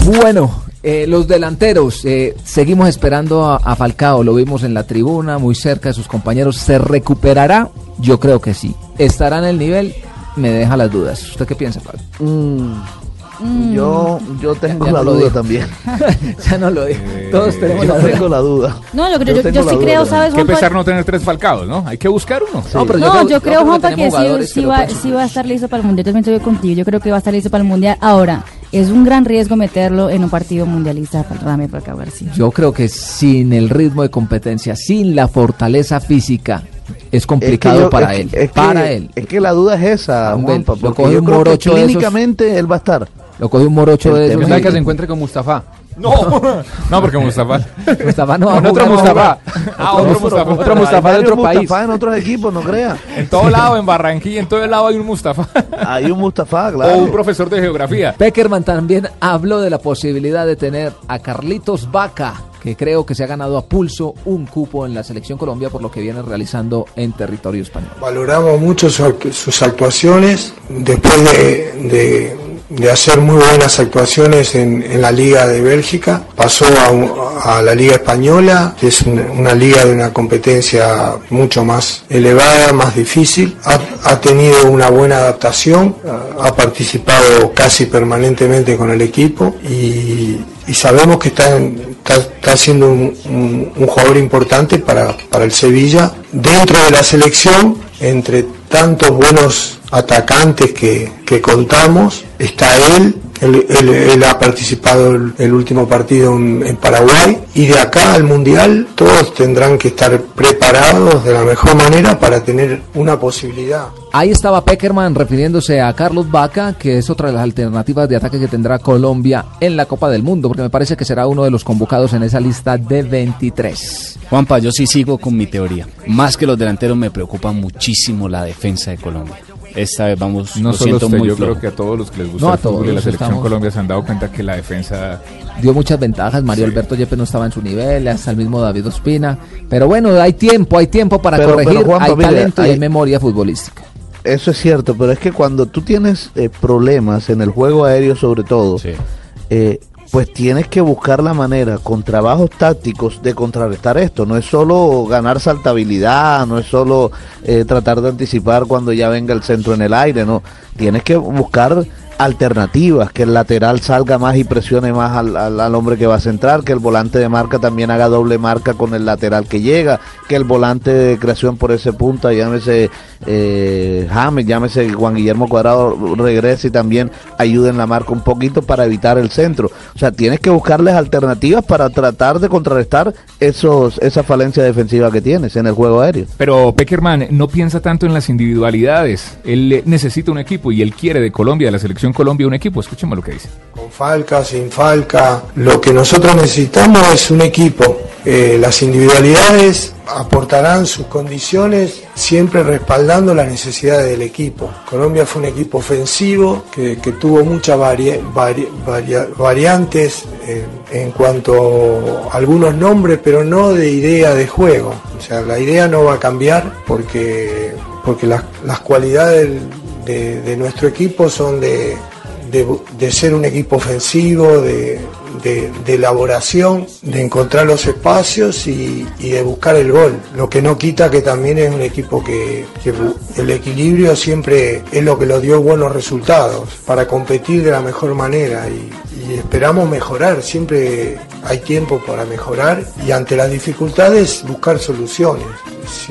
Bueno, 0.04 0.62
eh, 0.82 1.06
los 1.08 1.28
delanteros, 1.28 2.04
eh, 2.04 2.34
seguimos 2.44 2.88
esperando 2.88 3.44
a, 3.44 3.56
a 3.56 3.76
Falcao, 3.76 4.22
lo 4.24 4.34
vimos 4.34 4.62
en 4.64 4.74
la 4.74 4.84
tribuna, 4.86 5.38
muy 5.38 5.54
cerca 5.54 5.88
de 5.90 5.94
sus 5.94 6.08
compañeros. 6.08 6.56
¿Se 6.56 6.78
recuperará? 6.78 7.68
Yo 7.98 8.18
creo 8.18 8.40
que 8.40 8.52
sí. 8.52 8.74
¿Estará 9.04 9.38
en 9.38 9.44
el 9.44 9.58
nivel? 9.58 9.94
Me 10.36 10.50
deja 10.50 10.76
las 10.76 10.90
dudas. 10.90 11.22
¿Usted 11.30 11.46
qué 11.46 11.54
piensa, 11.54 11.80
Pablo? 11.80 12.00
Mm, 12.20 12.82
Mm. 13.42 13.72
Yo, 13.72 14.20
yo 14.40 14.54
tengo 14.54 14.86
Ya 14.86 14.92
la 14.92 15.02
no 15.02 15.12
duda 15.12 15.30
también. 15.30 15.66
ya 16.48 16.58
no 16.58 16.70
lo 16.70 16.84
digo. 16.84 17.00
Todos 17.30 17.58
tenemos 17.58 17.86
yo 17.86 17.96
la 17.98 18.04
tengo 18.04 18.28
la 18.28 18.38
duda. 18.38 18.76
No, 18.92 19.10
yo, 19.10 19.18
Yo 19.24 19.34
yo, 19.42 19.50
yo 19.50 19.64
la 19.64 19.70
sí 19.70 19.76
creo, 19.78 20.04
también. 20.04 20.06
¿sabes, 20.06 20.34
Qué 20.34 20.44
pesar 20.44 20.72
no 20.72 20.84
tener 20.84 21.04
tres 21.04 21.22
falcados, 21.22 21.66
¿no? 21.66 21.82
Hay 21.86 21.98
que 21.98 22.08
buscar 22.08 22.42
uno. 22.42 22.62
No, 22.72 22.86
pero 22.86 22.98
No, 22.98 23.28
yo, 23.28 23.40
creo, 23.40 23.60
que 23.60 23.64
Juanpa, 23.66 23.88
que 23.90 23.96
tenemos 23.96 24.46
sí, 24.46 24.60
sí 24.60 24.64
va, 24.64 24.88
sí 24.88 25.10
va 25.10 25.22
a 25.22 25.26
estar 25.26 25.44
listo 25.44 25.66
para 25.68 25.80
el 25.80 25.86
Mundial. 25.86 26.04
Yo 26.06 26.12
también 26.12 26.34
estoy 26.34 26.44
contigo. 26.44 26.74
Yo 26.76 26.84
creo 26.84 27.00
que 27.00 27.10
va 27.10 27.16
a 27.16 27.18
estar 27.18 27.34
listo 27.34 27.50
para 27.50 27.62
el 27.62 27.68
Mundial. 27.68 27.96
Ahora, 28.00 28.44
es 28.70 28.90
un 28.90 29.04
gran 29.04 29.24
riesgo 29.24 29.56
meterlo 29.56 30.08
en 30.08 30.22
un 30.22 30.30
partido 30.30 30.64
mundialista 30.64 31.24
para 31.24 31.40
Rame 31.40 31.68
Falcao 31.68 31.96
García. 31.96 32.30
Yo 32.34 32.50
creo 32.52 32.72
que 32.72 32.88
sin 32.88 33.52
el 33.52 33.70
ritmo 33.70 34.02
de 34.02 34.10
competencia, 34.10 34.76
sin 34.76 35.16
la 35.16 35.26
fortaleza 35.26 35.98
física, 36.00 36.62
es 37.10 37.26
complicado 37.26 37.80
yo- 37.80 37.90
para 37.90 38.14
es 38.14 38.20
él. 38.20 38.28
que- 38.30 38.42
es 38.44 38.50
que- 38.50 38.54
para 38.54 38.90
él. 38.92 39.10
Es 39.14 39.26
que 39.26 39.40
la 39.40 39.52
duda 39.52 39.74
es 39.76 40.00
esa, 40.00 40.36
Juanpa, 40.40 40.74
lo 40.74 40.78
porque 40.94 41.12
yo 41.12 41.24
creo 41.24 41.44
que 41.44 41.50
de 41.50 41.56
esos. 41.56 41.74
clínicamente 41.74 42.58
él 42.58 42.70
va 42.70 42.76
a 42.76 42.78
estar. 42.78 43.08
Lo 43.42 43.48
coge 43.50 43.66
un 43.66 43.74
morocho 43.74 44.14
de 44.14 44.26
El 44.34 44.40
esos. 44.40 44.60
Que 44.60 44.70
se 44.70 44.78
encuentre 44.78 45.04
con 45.08 45.18
Mustafa. 45.18 45.64
No, 45.96 46.12
no, 46.90 47.00
porque 47.00 47.18
Mustafa. 47.18 47.60
Mustafa 48.04 48.38
no 48.38 48.46
va 48.46 48.52
a 48.52 48.62
Con 48.62 48.66
otro 48.70 48.86
jugar, 48.86 49.06
no 49.08 49.14
va 49.16 49.32
a 49.32 49.34
Mustafa. 49.34 49.74
Ah, 49.76 49.92
otro 49.94 50.20
Mustafa. 50.20 50.50
Otro 50.52 50.76
Mustafa 50.76 51.12
de 51.12 51.18
otro 51.18 51.42
país. 51.42 51.58
Mustafa 51.62 51.84
en 51.84 51.90
otros 51.90 52.16
equipos, 52.16 52.54
no 52.54 52.60
crea. 52.60 52.96
En 53.16 53.26
todo 53.28 53.50
lado, 53.50 53.76
en 53.76 53.84
Barranquilla, 53.84 54.38
en 54.38 54.46
todo 54.48 54.64
lado 54.64 54.86
hay 54.86 54.94
un 54.96 55.04
Mustafa. 55.06 55.48
Hay 55.84 56.08
un 56.08 56.20
Mustafa, 56.20 56.68
O 56.68 56.72
claro. 56.74 56.98
un 56.98 57.10
profesor 57.10 57.50
de 57.50 57.60
geografía. 57.60 58.14
Peckerman 58.16 58.62
también 58.62 59.08
habló 59.18 59.60
de 59.60 59.70
la 59.70 59.78
posibilidad 59.78 60.46
de 60.46 60.54
tener 60.54 60.92
a 61.08 61.18
Carlitos 61.18 61.90
Vaca, 61.90 62.34
que 62.62 62.76
creo 62.76 63.04
que 63.04 63.16
se 63.16 63.24
ha 63.24 63.26
ganado 63.26 63.58
a 63.58 63.62
pulso 63.66 64.14
un 64.24 64.46
cupo 64.46 64.86
en 64.86 64.94
la 64.94 65.02
selección 65.02 65.36
Colombia 65.36 65.68
por 65.68 65.82
lo 65.82 65.90
que 65.90 66.00
viene 66.00 66.22
realizando 66.22 66.86
en 66.94 67.10
territorio 67.12 67.60
español. 67.62 67.90
Valoramos 68.00 68.60
mucho 68.60 68.88
sus 68.88 69.62
actuaciones 69.62 70.54
después 70.68 71.24
de, 71.24 71.72
de- 71.90 72.41
de 72.74 72.90
hacer 72.90 73.18
muy 73.20 73.36
buenas 73.36 73.78
actuaciones 73.78 74.54
en, 74.54 74.82
en 74.82 75.00
la 75.02 75.12
Liga 75.12 75.46
de 75.46 75.60
Bélgica. 75.60 76.22
Pasó 76.34 76.64
a, 77.44 77.58
a 77.58 77.62
la 77.62 77.74
Liga 77.74 77.94
Española, 77.94 78.74
que 78.80 78.88
es 78.88 79.02
una, 79.02 79.54
liga 79.54 79.84
de 79.84 79.92
una 79.92 80.12
competencia 80.12 81.14
mucho 81.30 81.64
más 81.64 82.04
elevada, 82.08 82.72
más 82.72 82.94
difícil. 82.96 83.56
Ha, 83.64 83.78
ha 84.04 84.20
tenido 84.20 84.66
una 84.70 84.88
buena 84.90 85.18
adaptación, 85.18 85.96
ha- 86.40 86.54
participado 86.54 87.52
casi 87.54 87.86
permanentemente 87.86 88.76
con 88.76 88.90
el 88.90 89.02
equipo 89.02 89.54
y, 89.68 90.38
y 90.66 90.74
sabemos 90.74 91.18
que 91.18 91.28
está, 91.28 91.56
está, 91.58 92.14
está 92.16 92.56
siendo 92.56 92.88
un, 92.90 93.14
un- 93.26 93.72
un 93.76 93.86
jugador 93.86 94.16
importante 94.16 94.78
para, 94.78 95.16
para 95.30 95.44
el 95.44 95.52
Sevilla. 95.52 96.12
Dentro 96.32 96.82
de 96.84 96.90
la 96.90 97.02
selección, 97.02 97.76
entre 98.00 98.44
tantos 98.72 99.10
buenos 99.10 99.78
atacantes 99.90 100.72
que, 100.72 101.40
contamos, 101.42 102.24
está 102.38 102.74
él. 102.96 103.14
Él, 103.42 103.66
él- 103.68 103.88
él 103.88 104.24
ha 104.24 104.38
participado 104.38 105.10
el, 105.14 105.34
el 105.36 105.52
último 105.52 105.86
partido 105.86 106.34
en, 106.36 106.64
en 106.66 106.76
Paraguay 106.76 107.38
y 107.54 107.66
de 107.66 107.78
acá 107.78 108.14
al 108.14 108.24
Mundial 108.24 108.86
todos 108.94 109.34
tendrán 109.34 109.76
que 109.78 109.88
estar 109.88 110.18
preparados 110.20 111.24
de 111.24 111.32
la 111.32 111.42
mejor 111.42 111.74
manera 111.74 112.18
para 112.18 112.42
tener 112.42 112.80
una 112.94 113.18
posibilidad. 113.18 113.88
Ahí 114.12 114.30
estaba 114.30 114.64
Peckerman 114.64 115.14
refiriéndose 115.14 115.80
a 115.80 115.92
Carlos 115.94 116.30
Vaca, 116.30 116.74
que 116.78 116.98
es 116.98 117.10
otra 117.10 117.28
de 117.28 117.34
las 117.34 117.42
alternativas 117.42 118.08
de 118.08 118.16
ataque 118.16 118.38
que 118.38 118.46
tendrá 118.48 118.78
Colombia 118.78 119.44
en 119.60 119.76
la 119.76 119.86
Copa 119.86 120.08
del 120.10 120.22
Mundo, 120.22 120.48
porque 120.48 120.62
me 120.62 120.70
parece 120.70 120.96
que 120.96 121.04
será 121.04 121.26
uno 121.26 121.42
de 121.44 121.50
los 121.50 121.64
convocados 121.64 122.12
en 122.12 122.22
esa 122.22 122.38
lista 122.38 122.76
de 122.78 123.02
23. 123.02 124.18
Juanpa, 124.30 124.58
yo 124.58 124.70
sí 124.70 124.86
sigo 124.86 125.18
con 125.18 125.36
mi 125.36 125.46
teoría. 125.46 125.86
Más 126.06 126.36
que 126.36 126.46
los 126.46 126.58
delanteros 126.58 126.96
me 126.96 127.10
preocupa 127.10 127.52
muchísimo 127.52 128.28
la 128.28 128.44
defensa 128.44 128.90
de 128.92 128.98
Colombia. 128.98 129.36
Esta 129.74 130.06
vez 130.06 130.18
vamos, 130.18 130.56
No 130.56 130.70
lo 130.70 130.76
solo 130.76 130.84
siento 130.98 131.06
usted, 131.06 131.18
muy 131.18 131.28
yo 131.28 131.36
flojo. 131.36 131.52
creo 131.52 131.60
que 131.60 131.66
a 131.68 131.70
todos 131.76 131.98
los 131.98 132.10
que 132.10 132.18
les 132.18 132.32
gusta 132.32 132.46
No, 132.46 132.52
a 132.52 132.54
el 132.54 132.60
fútbol 132.60 132.74
y 132.74 132.78
la 132.88 132.90
todos 132.92 133.04
selección 133.04 133.28
estamos- 133.30 133.42
Colombia 133.42 133.70
se 133.70 133.78
han 133.78 133.88
dado 133.88 134.04
cuenta 134.04 134.30
que 134.30 134.42
la 134.42 134.56
defensa 134.56 135.20
Dio 135.60 135.74
muchas 135.74 135.98
ventajas, 136.00 136.42
Mario 136.42 136.64
Alberto 136.64 136.94
Yepes 136.94 137.16
no 137.18 137.24
estaba 137.24 137.46
en 137.46 137.52
su 137.52 137.60
nivel, 137.62 138.08
hasta 138.08 138.30
el 138.30 138.36
mismo 138.36 138.60
David 138.60 138.86
Ospina, 138.86 139.38
pero 139.68 139.86
bueno, 139.86 140.10
hay 140.20 140.32
tiempo, 140.32 140.78
hay 140.78 140.86
tiempo 140.86 141.20
para 141.20 141.36
Pero- 141.36 141.56
pero, 141.56 141.64
corregir, 141.64 141.86
Juanpa, 141.86 142.04
hay 142.06 142.16
mire, 142.16 142.28
talento 142.30 142.62
y 142.62 142.64
hay- 142.64 142.70
hay 142.72 142.78
memoria 142.78 143.20
futbolística. 143.20 143.82
Eso 144.24 144.50
es 144.52 144.58
cierto, 144.58 144.94
pero 144.96 145.12
es 145.12 145.18
que 145.18 145.30
cuando 145.32 145.66
tú 145.66 145.82
tienes 145.82 146.30
eh, 146.36 146.48
problemas 146.48 147.28
en 147.28 147.42
el 147.42 147.50
juego 147.50 147.84
aéreo 147.84 148.16
sobre 148.16 148.44
todo, 148.44 148.78
eh, 149.50 149.78
pues 150.12 150.30
tienes 150.30 150.68
que 150.68 150.82
buscar 150.82 151.22
la 151.22 151.32
manera 151.32 151.78
con 151.78 152.02
trabajos 152.02 152.50
tácticos 152.50 153.22
de 153.22 153.34
contrarrestar 153.34 153.96
esto. 153.96 154.26
No 154.26 154.36
es 154.36 154.44
solo 154.44 155.06
ganar 155.06 155.40
saltabilidad, 155.40 156.46
no 156.46 156.58
es 156.58 156.66
solo 156.66 157.10
eh, 157.42 157.64
tratar 157.64 158.02
de 158.02 158.10
anticipar 158.10 158.66
cuando 158.66 158.92
ya 158.92 159.08
venga 159.08 159.32
el 159.32 159.42
centro 159.42 159.72
en 159.72 159.80
el 159.80 159.94
aire, 159.94 160.26
no. 160.26 160.42
Tienes 160.76 161.02
que 161.02 161.16
buscar 161.16 161.86
alternativas, 162.18 163.12
que 163.12 163.24
el 163.24 163.34
lateral 163.34 163.80
salga 163.80 164.18
más 164.18 164.36
y 164.36 164.44
presione 164.44 164.92
más 164.92 165.16
al, 165.16 165.36
al- 165.36 165.74
hombre 165.74 165.96
que 165.96 166.06
va 166.06 166.16
a 166.16 166.20
centrar, 166.20 166.62
que 166.64 166.72
el 166.72 166.78
volante 166.78 167.18
de 167.18 167.28
marca 167.28 167.58
también 167.58 167.90
haga 167.90 168.08
doble 168.08 168.38
marca 168.38 168.74
con 168.74 168.94
el 168.94 169.04
lateral 169.04 169.46
que 169.46 169.60
llega, 169.60 170.00
que 170.28 170.36
el 170.36 170.44
volante 170.44 170.92
de 170.92 171.18
creación 171.18 171.56
por 171.56 171.72
ese 171.72 171.92
punta, 171.92 172.32
llámese 172.32 172.90
eh, 173.26 174.08
James, 174.12 174.46
llámese 174.46 174.92
Juan 174.92 175.14
Guillermo 175.14 175.48
Cuadrado, 175.48 175.96
regrese 176.16 176.68
y 176.68 176.70
también 176.70 177.10
ayude 177.38 177.70
en 177.70 177.78
la 177.78 177.86
marca 177.86 178.12
un 178.12 178.20
poquito 178.22 178.62
para 178.62 178.84
evitar 178.84 179.18
el 179.18 179.30
centro. 179.30 179.70
O 179.94 179.98
sea, 179.98 180.10
tienes 180.12 180.40
que 180.40 180.50
buscarles 180.50 180.94
alternativas 180.94 181.64
para 181.64 181.88
tratar 181.90 182.38
de 182.40 182.48
contrarrestar 182.48 183.14
esos 183.40 183.98
esa 183.98 184.22
falencia 184.22 184.62
defensiva 184.62 185.10
que 185.10 185.20
tienes 185.20 185.56
en 185.56 185.66
el 185.66 185.72
juego 185.72 186.00
aéreo. 186.00 186.26
Pero 186.36 186.74
Peckerman 186.74 187.26
no 187.30 187.48
piensa 187.48 187.80
tanto 187.80 188.06
en 188.06 188.14
las 188.14 188.28
individualidades. 188.28 189.38
Él 189.44 189.72
eh, 189.72 189.82
necesita 189.86 190.32
un 190.32 190.38
equipo 190.38 190.72
y 190.72 190.82
él 190.82 190.94
quiere 190.94 191.20
de 191.20 191.30
Colombia, 191.30 191.68
de 191.68 191.72
la 191.72 191.78
selección 191.78 192.01
Colombia, 192.12 192.46
un 192.46 192.54
equipo. 192.54 192.80
Escúcheme 192.80 193.14
lo 193.14 193.22
que 193.22 193.32
dice. 193.32 193.48
con 193.72 193.90
Falca, 193.90 194.42
sin 194.42 194.70
Falca. 194.70 195.42
Lo 195.56 195.80
que 195.80 195.92
nosotros 195.92 196.34
necesitamos 196.34 197.00
es 197.12 197.30
un 197.30 197.42
equipo. 197.42 197.98
Eh, 198.24 198.56
las 198.60 198.80
individualidades 198.82 199.92
aportarán 200.06 200.86
sus 200.86 201.06
condiciones 201.06 202.04
siempre 202.14 202.62
respaldando 202.62 203.34
las 203.34 203.48
necesidades 203.48 204.10
del 204.10 204.22
equipo. 204.22 204.70
Colombia 204.88 205.26
fue 205.26 205.42
un 205.42 205.48
equipo 205.48 205.78
ofensivo 205.78 206.64
que, 206.72 206.96
tuvo 207.20 207.44
muchas 207.44 207.76
vari- 207.78 208.20
vari- 208.32 208.68
varia- 208.86 209.26
variantes 209.36 210.22
eh, 210.46 210.64
en 210.92 211.10
cuanto 211.10 212.28
a 212.32 212.36
algunos 212.36 212.74
nombres, 212.76 213.18
pero 213.22 213.42
no 213.44 213.72
de 213.72 213.90
idea 213.90 214.34
de 214.34 214.46
juego. 214.46 214.94
O 215.18 215.20
sea, 215.20 215.40
la 215.40 215.58
idea 215.58 215.88
no 215.88 216.04
va 216.04 216.14
a 216.14 216.18
cambiar 216.20 216.72
porque, 216.86 217.74
porque 218.04 218.26
las, 218.28 218.44
las 218.64 218.80
cualidades 218.80 219.50
de, 220.04 220.56
nuestro 220.56 220.88
equipo 220.88 221.28
son 221.28 221.60
de, 221.60 221.96
de, 222.50 223.12
ser 223.12 223.34
un 223.34 223.44
equipo 223.44 223.76
ofensivo, 223.76 224.60
de, 224.60 225.00
elaboración, 225.86 226.86
de 227.02 227.22
encontrar 227.22 227.66
los 227.66 227.86
espacios 227.86 228.66
y, 228.66 229.06
de 229.18 229.42
buscar 229.42 229.76
el 229.76 229.92
gol. 229.92 230.16
Lo 230.36 230.48
que 230.48 230.62
no 230.62 230.76
quita 230.78 231.10
que 231.10 231.22
también 231.22 231.58
es 231.58 231.72
un 231.72 231.82
equipo 231.82 232.22
que, 232.22 232.64
que 232.82 232.92
el 233.36 233.50
equilibrio 233.50 234.14
siempre 234.16 234.82
es 234.92 235.02
lo 235.02 235.18
que 235.18 235.26
lo 235.26 235.40
dio 235.40 235.60
buenos 235.60 235.92
resultados 235.92 236.68
para 236.86 237.06
competir 237.06 237.64
de 237.64 237.70
la 237.70 237.80
mejor 237.80 238.14
manera 238.14 238.68
y, 238.68 238.90
y 239.28 239.34
esperamos 239.34 239.88
mejorar. 239.88 240.42
Siempre 240.42 241.18
hay 241.44 241.58
tiempo 241.58 242.02
para 242.04 242.24
mejorar 242.24 242.82
y 243.06 243.12
ante 243.12 243.36
las 243.36 243.50
dificultades 243.50 244.44
buscar 244.46 244.78
soluciones. 244.78 245.46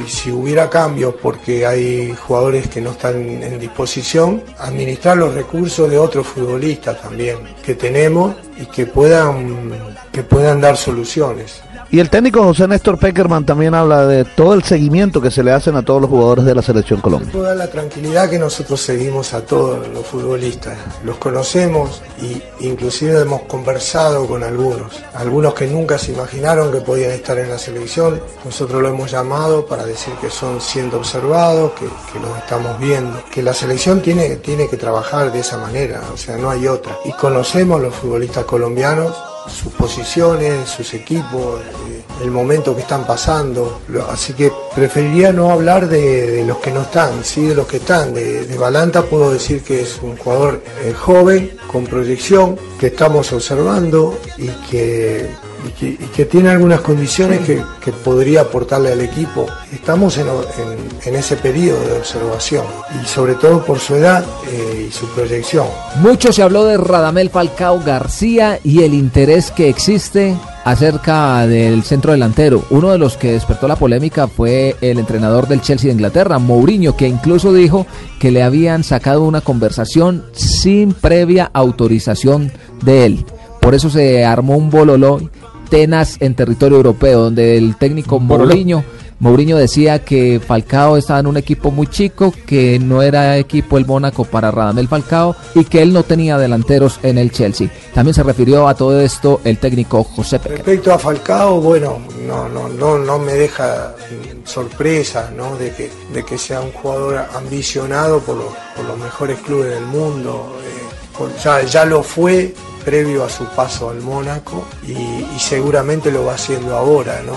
Si, 0.07 0.31
hubiera 0.31 0.69
cambios 0.69 1.15
porque 1.21 1.65
hay 1.65 2.13
jugadores 2.13 2.67
que 2.67 2.81
no 2.81 2.91
están 2.91 3.15
en 3.15 3.59
disposición, 3.59 4.43
administrar 4.59 5.17
los 5.17 5.33
recursos 5.33 5.89
de 5.89 5.97
otros 5.97 6.27
futbolistas 6.27 7.01
también 7.01 7.37
que 7.63 7.73
tenemos 7.73 8.35
y 8.59 8.65
que 8.65 8.85
puedan, 8.85 9.71
que 10.11 10.23
puedan 10.23 10.61
dar 10.61 10.77
soluciones. 10.77 11.61
Y 11.93 11.99
el 11.99 12.09
técnico 12.09 12.41
José 12.41 12.69
Néstor 12.69 12.97
Peckerman 12.97 13.45
también 13.45 13.75
habla 13.75 14.07
de 14.07 14.23
todo 14.23 14.53
el 14.53 14.63
seguimiento 14.63 15.21
que 15.21 15.29
se 15.29 15.43
le 15.43 15.51
hacen 15.51 15.75
a 15.75 15.83
todos 15.83 15.99
los 15.99 16.09
jugadores 16.09 16.45
de 16.45 16.55
la 16.55 16.61
selección 16.61 17.01
Colombia. 17.01 17.29
Dar 17.33 17.57
la 17.57 17.69
tranquilidad 17.69 18.29
que 18.29 18.39
nosotros 18.39 18.79
seguimos 18.79 19.33
a 19.33 19.41
todos 19.41 19.85
los 19.89 20.05
futbolistas, 20.07 20.77
los 21.03 21.17
conocemos 21.17 22.01
y 22.21 22.41
inclusive 22.65 23.19
hemos 23.19 23.41
conversado 23.41 24.25
con 24.25 24.41
algunos, 24.41 25.01
algunos 25.15 25.53
que 25.53 25.67
nunca 25.67 25.97
se 25.97 26.13
imaginaron 26.13 26.71
que 26.71 26.79
podían 26.79 27.11
estar 27.11 27.37
en 27.37 27.49
la 27.49 27.57
selección, 27.57 28.21
nosotros 28.45 28.81
lo 28.81 28.87
hemos 28.87 29.11
llamado 29.11 29.65
para 29.65 29.85
decir 29.85 30.13
que 30.21 30.29
son 30.29 30.61
siendo 30.61 30.95
observados, 30.95 31.73
que, 31.73 31.87
que 32.13 32.25
los 32.25 32.37
estamos 32.37 32.79
viendo, 32.79 33.21
que 33.33 33.43
la 33.43 33.53
selección 33.53 34.01
tiene, 34.01 34.37
tiene 34.37 34.69
que 34.69 34.77
trabajar 34.77 35.29
de 35.33 35.41
esa 35.41 35.57
manera, 35.57 36.01
o 36.13 36.15
sea, 36.15 36.37
no 36.37 36.49
hay 36.49 36.67
otra. 36.67 36.97
Y 37.03 37.11
conocemos 37.11 37.81
los 37.81 37.93
futbolistas 37.93 38.45
colombianos, 38.45 39.13
sus 39.47 39.73
posiciones, 39.73 40.69
sus 40.69 40.93
equipos, 40.93 41.61
eh, 41.61 42.03
el 42.23 42.31
momento 42.31 42.75
que 42.75 42.81
están 42.81 43.05
pasando. 43.05 43.81
Así 44.09 44.33
que 44.33 44.51
preferiría 44.75 45.31
no 45.31 45.51
hablar 45.51 45.87
de, 45.87 46.31
de 46.31 46.45
los 46.45 46.57
que 46.57 46.71
no 46.71 46.81
están, 46.81 47.23
sí 47.23 47.47
de 47.47 47.55
los 47.55 47.67
que 47.67 47.77
están. 47.77 48.13
De, 48.13 48.45
de 48.45 48.57
Balanta 48.57 49.03
puedo 49.03 49.31
decir 49.31 49.63
que 49.63 49.81
es 49.81 49.99
un 50.01 50.17
jugador 50.17 50.63
eh, 50.83 50.93
joven, 50.93 51.57
con 51.71 51.85
proyección, 51.85 52.57
que 52.79 52.87
estamos 52.87 53.31
observando 53.33 54.19
y 54.37 54.47
que, 54.69 55.29
y 55.65 55.95
que, 55.95 56.25
tiene 56.25 56.49
algunas 56.49 56.81
condiciones 56.81 57.41
que, 57.41 57.61
podría 58.03 58.41
aportarle 58.41 58.91
al 58.91 59.01
equipo. 59.01 59.45
Estamos 59.71 60.17
en 60.17 61.15
ese 61.15 61.35
periodo 61.35 61.81
de 61.81 61.97
observación 61.97 62.65
y 63.01 63.07
sobre 63.07 63.35
todo 63.35 63.63
por 63.65 63.79
su 63.79 63.95
edad 63.95 64.23
eh, 64.47 64.87
y 64.87 64.91
su 64.91 65.07
proyección. 65.07 65.67
Mucho 66.01 66.31
se 66.31 66.41
habló 66.41 66.65
de 66.65 66.77
Radamel 66.77 67.29
Falcao 67.29 67.79
García 67.83 68.59
y 68.63 68.83
el 68.83 68.93
interés 68.93 69.51
que 69.51 69.69
existe 69.69 70.35
acerca 70.63 71.45
del 71.47 71.83
centro 71.83 72.11
delantero. 72.11 72.63
Uno 72.69 72.91
de 72.91 72.97
los 72.97 73.17
que 73.17 73.33
despertó 73.33 73.67
la 73.67 73.75
polémica 73.75 74.27
fue 74.27 74.75
el 74.81 74.99
entrenador 74.99 75.47
del 75.47 75.61
Chelsea 75.61 75.87
de 75.87 75.93
Inglaterra, 75.93 76.39
Mourinho, 76.39 76.95
que 76.95 77.07
incluso 77.07 77.53
dijo 77.53 77.85
que 78.19 78.31
le 78.31 78.43
habían 78.43 78.83
sacado 78.83 79.23
una 79.23 79.41
conversación 79.41 80.25
sin 80.33 80.93
previa 80.93 81.49
autorización 81.53 82.51
de 82.83 83.05
él. 83.05 83.25
Por 83.59 83.75
eso 83.75 83.89
se 83.89 84.25
armó 84.25 84.57
un 84.57 84.69
bololó 84.69 85.21
tenaz 85.71 86.17
en 86.19 86.35
territorio 86.35 86.77
europeo, 86.77 87.21
donde 87.21 87.57
el 87.57 87.75
técnico. 87.77 88.19
Mourinho 88.19 88.83
Mourinho 89.21 89.55
decía 89.55 89.99
que 89.99 90.39
Falcao 90.39 90.97
estaba 90.97 91.19
en 91.19 91.27
un 91.27 91.37
equipo 91.37 91.69
muy 91.69 91.85
chico, 91.85 92.33
que 92.47 92.79
no 92.79 93.03
era 93.03 93.37
equipo 93.37 93.77
el 93.77 93.85
Mónaco 93.85 94.25
para 94.25 94.49
Radamel 94.49 94.87
Falcao 94.87 95.35
y 95.53 95.63
que 95.63 95.83
él 95.83 95.93
no 95.93 96.01
tenía 96.01 96.39
delanteros 96.39 96.99
en 97.03 97.19
el 97.19 97.31
Chelsea. 97.31 97.69
También 97.93 98.15
se 98.15 98.23
refirió 98.23 98.67
a 98.67 98.73
todo 98.73 98.99
esto 98.99 99.39
el 99.43 99.59
técnico 99.59 100.03
José 100.03 100.39
Peque. 100.39 100.55
Respecto 100.55 100.91
a 100.91 100.97
Falcao, 100.97 101.61
bueno, 101.61 101.99
no, 102.25 102.49
no, 102.49 102.67
no, 102.67 102.97
no 102.97 103.19
me 103.19 103.33
deja 103.33 103.93
sorpresa, 104.43 105.31
¿no? 105.37 105.55
De 105.55 105.71
que, 105.71 105.91
de 106.11 106.25
que 106.25 106.39
sea 106.39 106.59
un 106.59 106.71
jugador 106.71 107.23
ambicionado 107.35 108.21
por 108.21 108.37
los, 108.37 108.47
por 108.75 108.85
los 108.85 108.97
mejores 108.97 109.39
clubes 109.41 109.69
del 109.69 109.85
mundo. 109.85 110.57
eh, 110.65 111.67
ya 111.69 111.85
lo 111.85 112.01
fue 112.01 112.55
previo 112.83 113.23
a 113.23 113.29
su 113.29 113.45
paso 113.45 113.89
al 113.89 114.01
Mónaco 114.01 114.65
y, 114.87 115.39
seguramente 115.39 116.11
lo 116.11 116.25
va 116.25 116.35
haciendo 116.35 116.77
ahora, 116.77 117.21
¿no? 117.25 117.35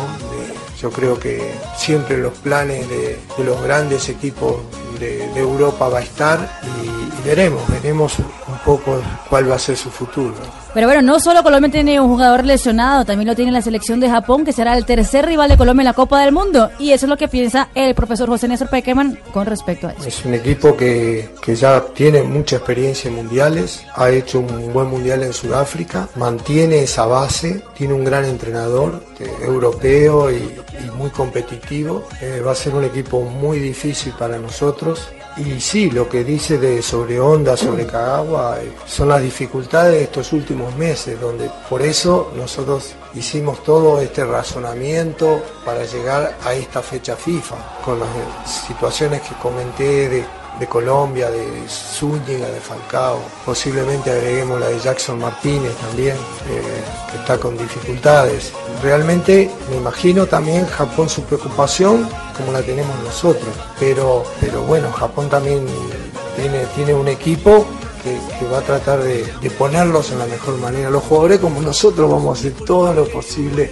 Yo 0.80 0.90
creo 0.90 1.18
que 1.18 1.54
siempre 1.76 2.18
los 2.18 2.34
planes 2.34 2.88
de, 2.88 3.18
los 3.42 3.62
grandes 3.62 4.08
equipos 4.08 4.56
de, 4.98 5.24
Europa 5.38 5.88
va 5.88 5.98
a 5.98 6.02
estar 6.02 6.60
y, 6.82 6.86
y 6.86 7.22
veremos, 7.24 7.62
veremos 7.68 8.18
poco 8.64 9.02
cuál 9.28 9.50
va 9.50 9.56
a 9.56 9.58
ser 9.58 9.76
su 9.76 9.90
futuro. 9.90 10.34
Pero 10.72 10.88
bueno, 10.88 11.02
no 11.02 11.20
solo 11.20 11.44
Colombia 11.44 11.70
tiene 11.70 12.00
un 12.00 12.08
jugador 12.08 12.44
lesionado, 12.44 13.04
también 13.04 13.28
lo 13.28 13.36
tiene 13.36 13.52
la 13.52 13.62
selección 13.62 14.00
de 14.00 14.10
Japón, 14.10 14.44
que 14.44 14.52
será 14.52 14.76
el 14.76 14.84
tercer 14.84 15.24
rival 15.24 15.48
de 15.48 15.56
Colombia 15.56 15.82
en 15.82 15.86
la 15.86 15.92
Copa 15.92 16.20
del 16.20 16.32
Mundo. 16.32 16.70
Y 16.80 16.90
eso 16.90 17.06
es 17.06 17.10
lo 17.10 17.16
que 17.16 17.28
piensa 17.28 17.68
el 17.76 17.94
profesor 17.94 18.28
José 18.28 18.48
Néstor 18.48 18.70
Pequeman 18.70 19.18
con 19.32 19.46
respecto 19.46 19.86
a 19.86 19.92
eso. 19.92 20.08
Es 20.08 20.24
un 20.24 20.34
equipo 20.34 20.76
que, 20.76 21.30
que 21.40 21.54
ya 21.54 21.80
tiene 21.94 22.24
mucha 22.24 22.56
experiencia 22.56 23.08
en 23.08 23.14
mundiales, 23.14 23.84
ha 23.94 24.10
hecho 24.10 24.40
un 24.40 24.72
buen 24.72 24.88
mundial 24.88 25.22
en 25.22 25.32
Sudáfrica, 25.32 26.08
mantiene 26.16 26.82
esa 26.82 27.06
base, 27.06 27.62
tiene 27.76 27.94
un 27.94 28.04
gran 28.04 28.24
entrenador 28.24 29.04
eh, 29.20 29.30
europeo 29.44 30.30
y, 30.32 30.34
y 30.36 30.90
muy 30.96 31.10
competitivo. 31.10 32.08
Eh, 32.20 32.42
va 32.44 32.50
a 32.50 32.56
ser 32.56 32.74
un 32.74 32.82
equipo 32.82 33.22
muy 33.22 33.60
difícil 33.60 34.12
para 34.18 34.38
nosotros. 34.38 35.08
Y 35.36 35.60
sí, 35.60 35.90
lo 35.90 36.08
que 36.08 36.22
dice 36.22 36.58
de 36.58 36.80
sobre 36.80 37.18
Honda, 37.18 37.56
sobre 37.56 37.86
Kagawa, 37.86 38.60
eh, 38.62 38.72
son 38.86 39.08
las 39.08 39.20
dificultades 39.20 39.92
de 39.94 40.02
estos 40.04 40.32
últimos 40.32 40.74
meses, 40.76 41.20
donde 41.20 41.50
por 41.68 41.82
eso 41.82 42.32
nosotros 42.36 42.94
hicimos 43.14 43.64
todo 43.64 44.00
este 44.00 44.24
razonamiento 44.24 45.42
para 45.64 45.84
llegar 45.84 46.36
a 46.44 46.54
esta 46.54 46.82
fecha 46.82 47.16
FIFA, 47.16 47.56
con 47.84 47.98
las 47.98 48.08
situaciones 48.68 49.22
que 49.22 49.34
comenté 49.34 50.08
de, 50.08 50.24
de 50.58 50.66
Colombia, 50.66 51.30
de 51.30 51.46
Zúñiga, 51.68 52.48
de 52.48 52.60
Falcao, 52.60 53.18
posiblemente 53.44 54.10
agreguemos 54.10 54.60
la 54.60 54.68
de 54.68 54.78
Jackson 54.78 55.18
Martínez 55.18 55.74
también, 55.76 56.16
eh, 56.48 56.82
que 57.10 57.16
está 57.18 57.38
con 57.38 57.56
dificultades. 57.56 58.52
Realmente 58.82 59.50
me 59.70 59.76
imagino 59.76 60.26
también 60.26 60.66
Japón 60.66 61.08
su 61.08 61.22
preocupación 61.22 62.08
como 62.36 62.52
la 62.52 62.62
tenemos 62.62 62.96
nosotros, 63.02 63.54
pero, 63.78 64.24
pero 64.40 64.62
bueno, 64.62 64.92
Japón 64.92 65.28
también 65.28 65.66
tiene, 66.36 66.66
tiene 66.74 66.94
un 66.94 67.08
equipo 67.08 67.66
que, 68.02 68.46
va 68.46 68.58
a 68.58 68.62
tratar 68.62 69.02
de 69.02 69.50
ponerlos 69.58 70.10
en 70.12 70.18
la 70.18 70.26
mejor 70.26 70.58
manera. 70.58 70.90
Los 70.90 71.04
jugadores 71.04 71.38
como 71.38 71.62
nosotros 71.62 72.10
vamos 72.10 72.36
a 72.36 72.40
hacer 72.40 72.52
todo 72.64 72.92
lo 72.92 73.06
posible 73.08 73.70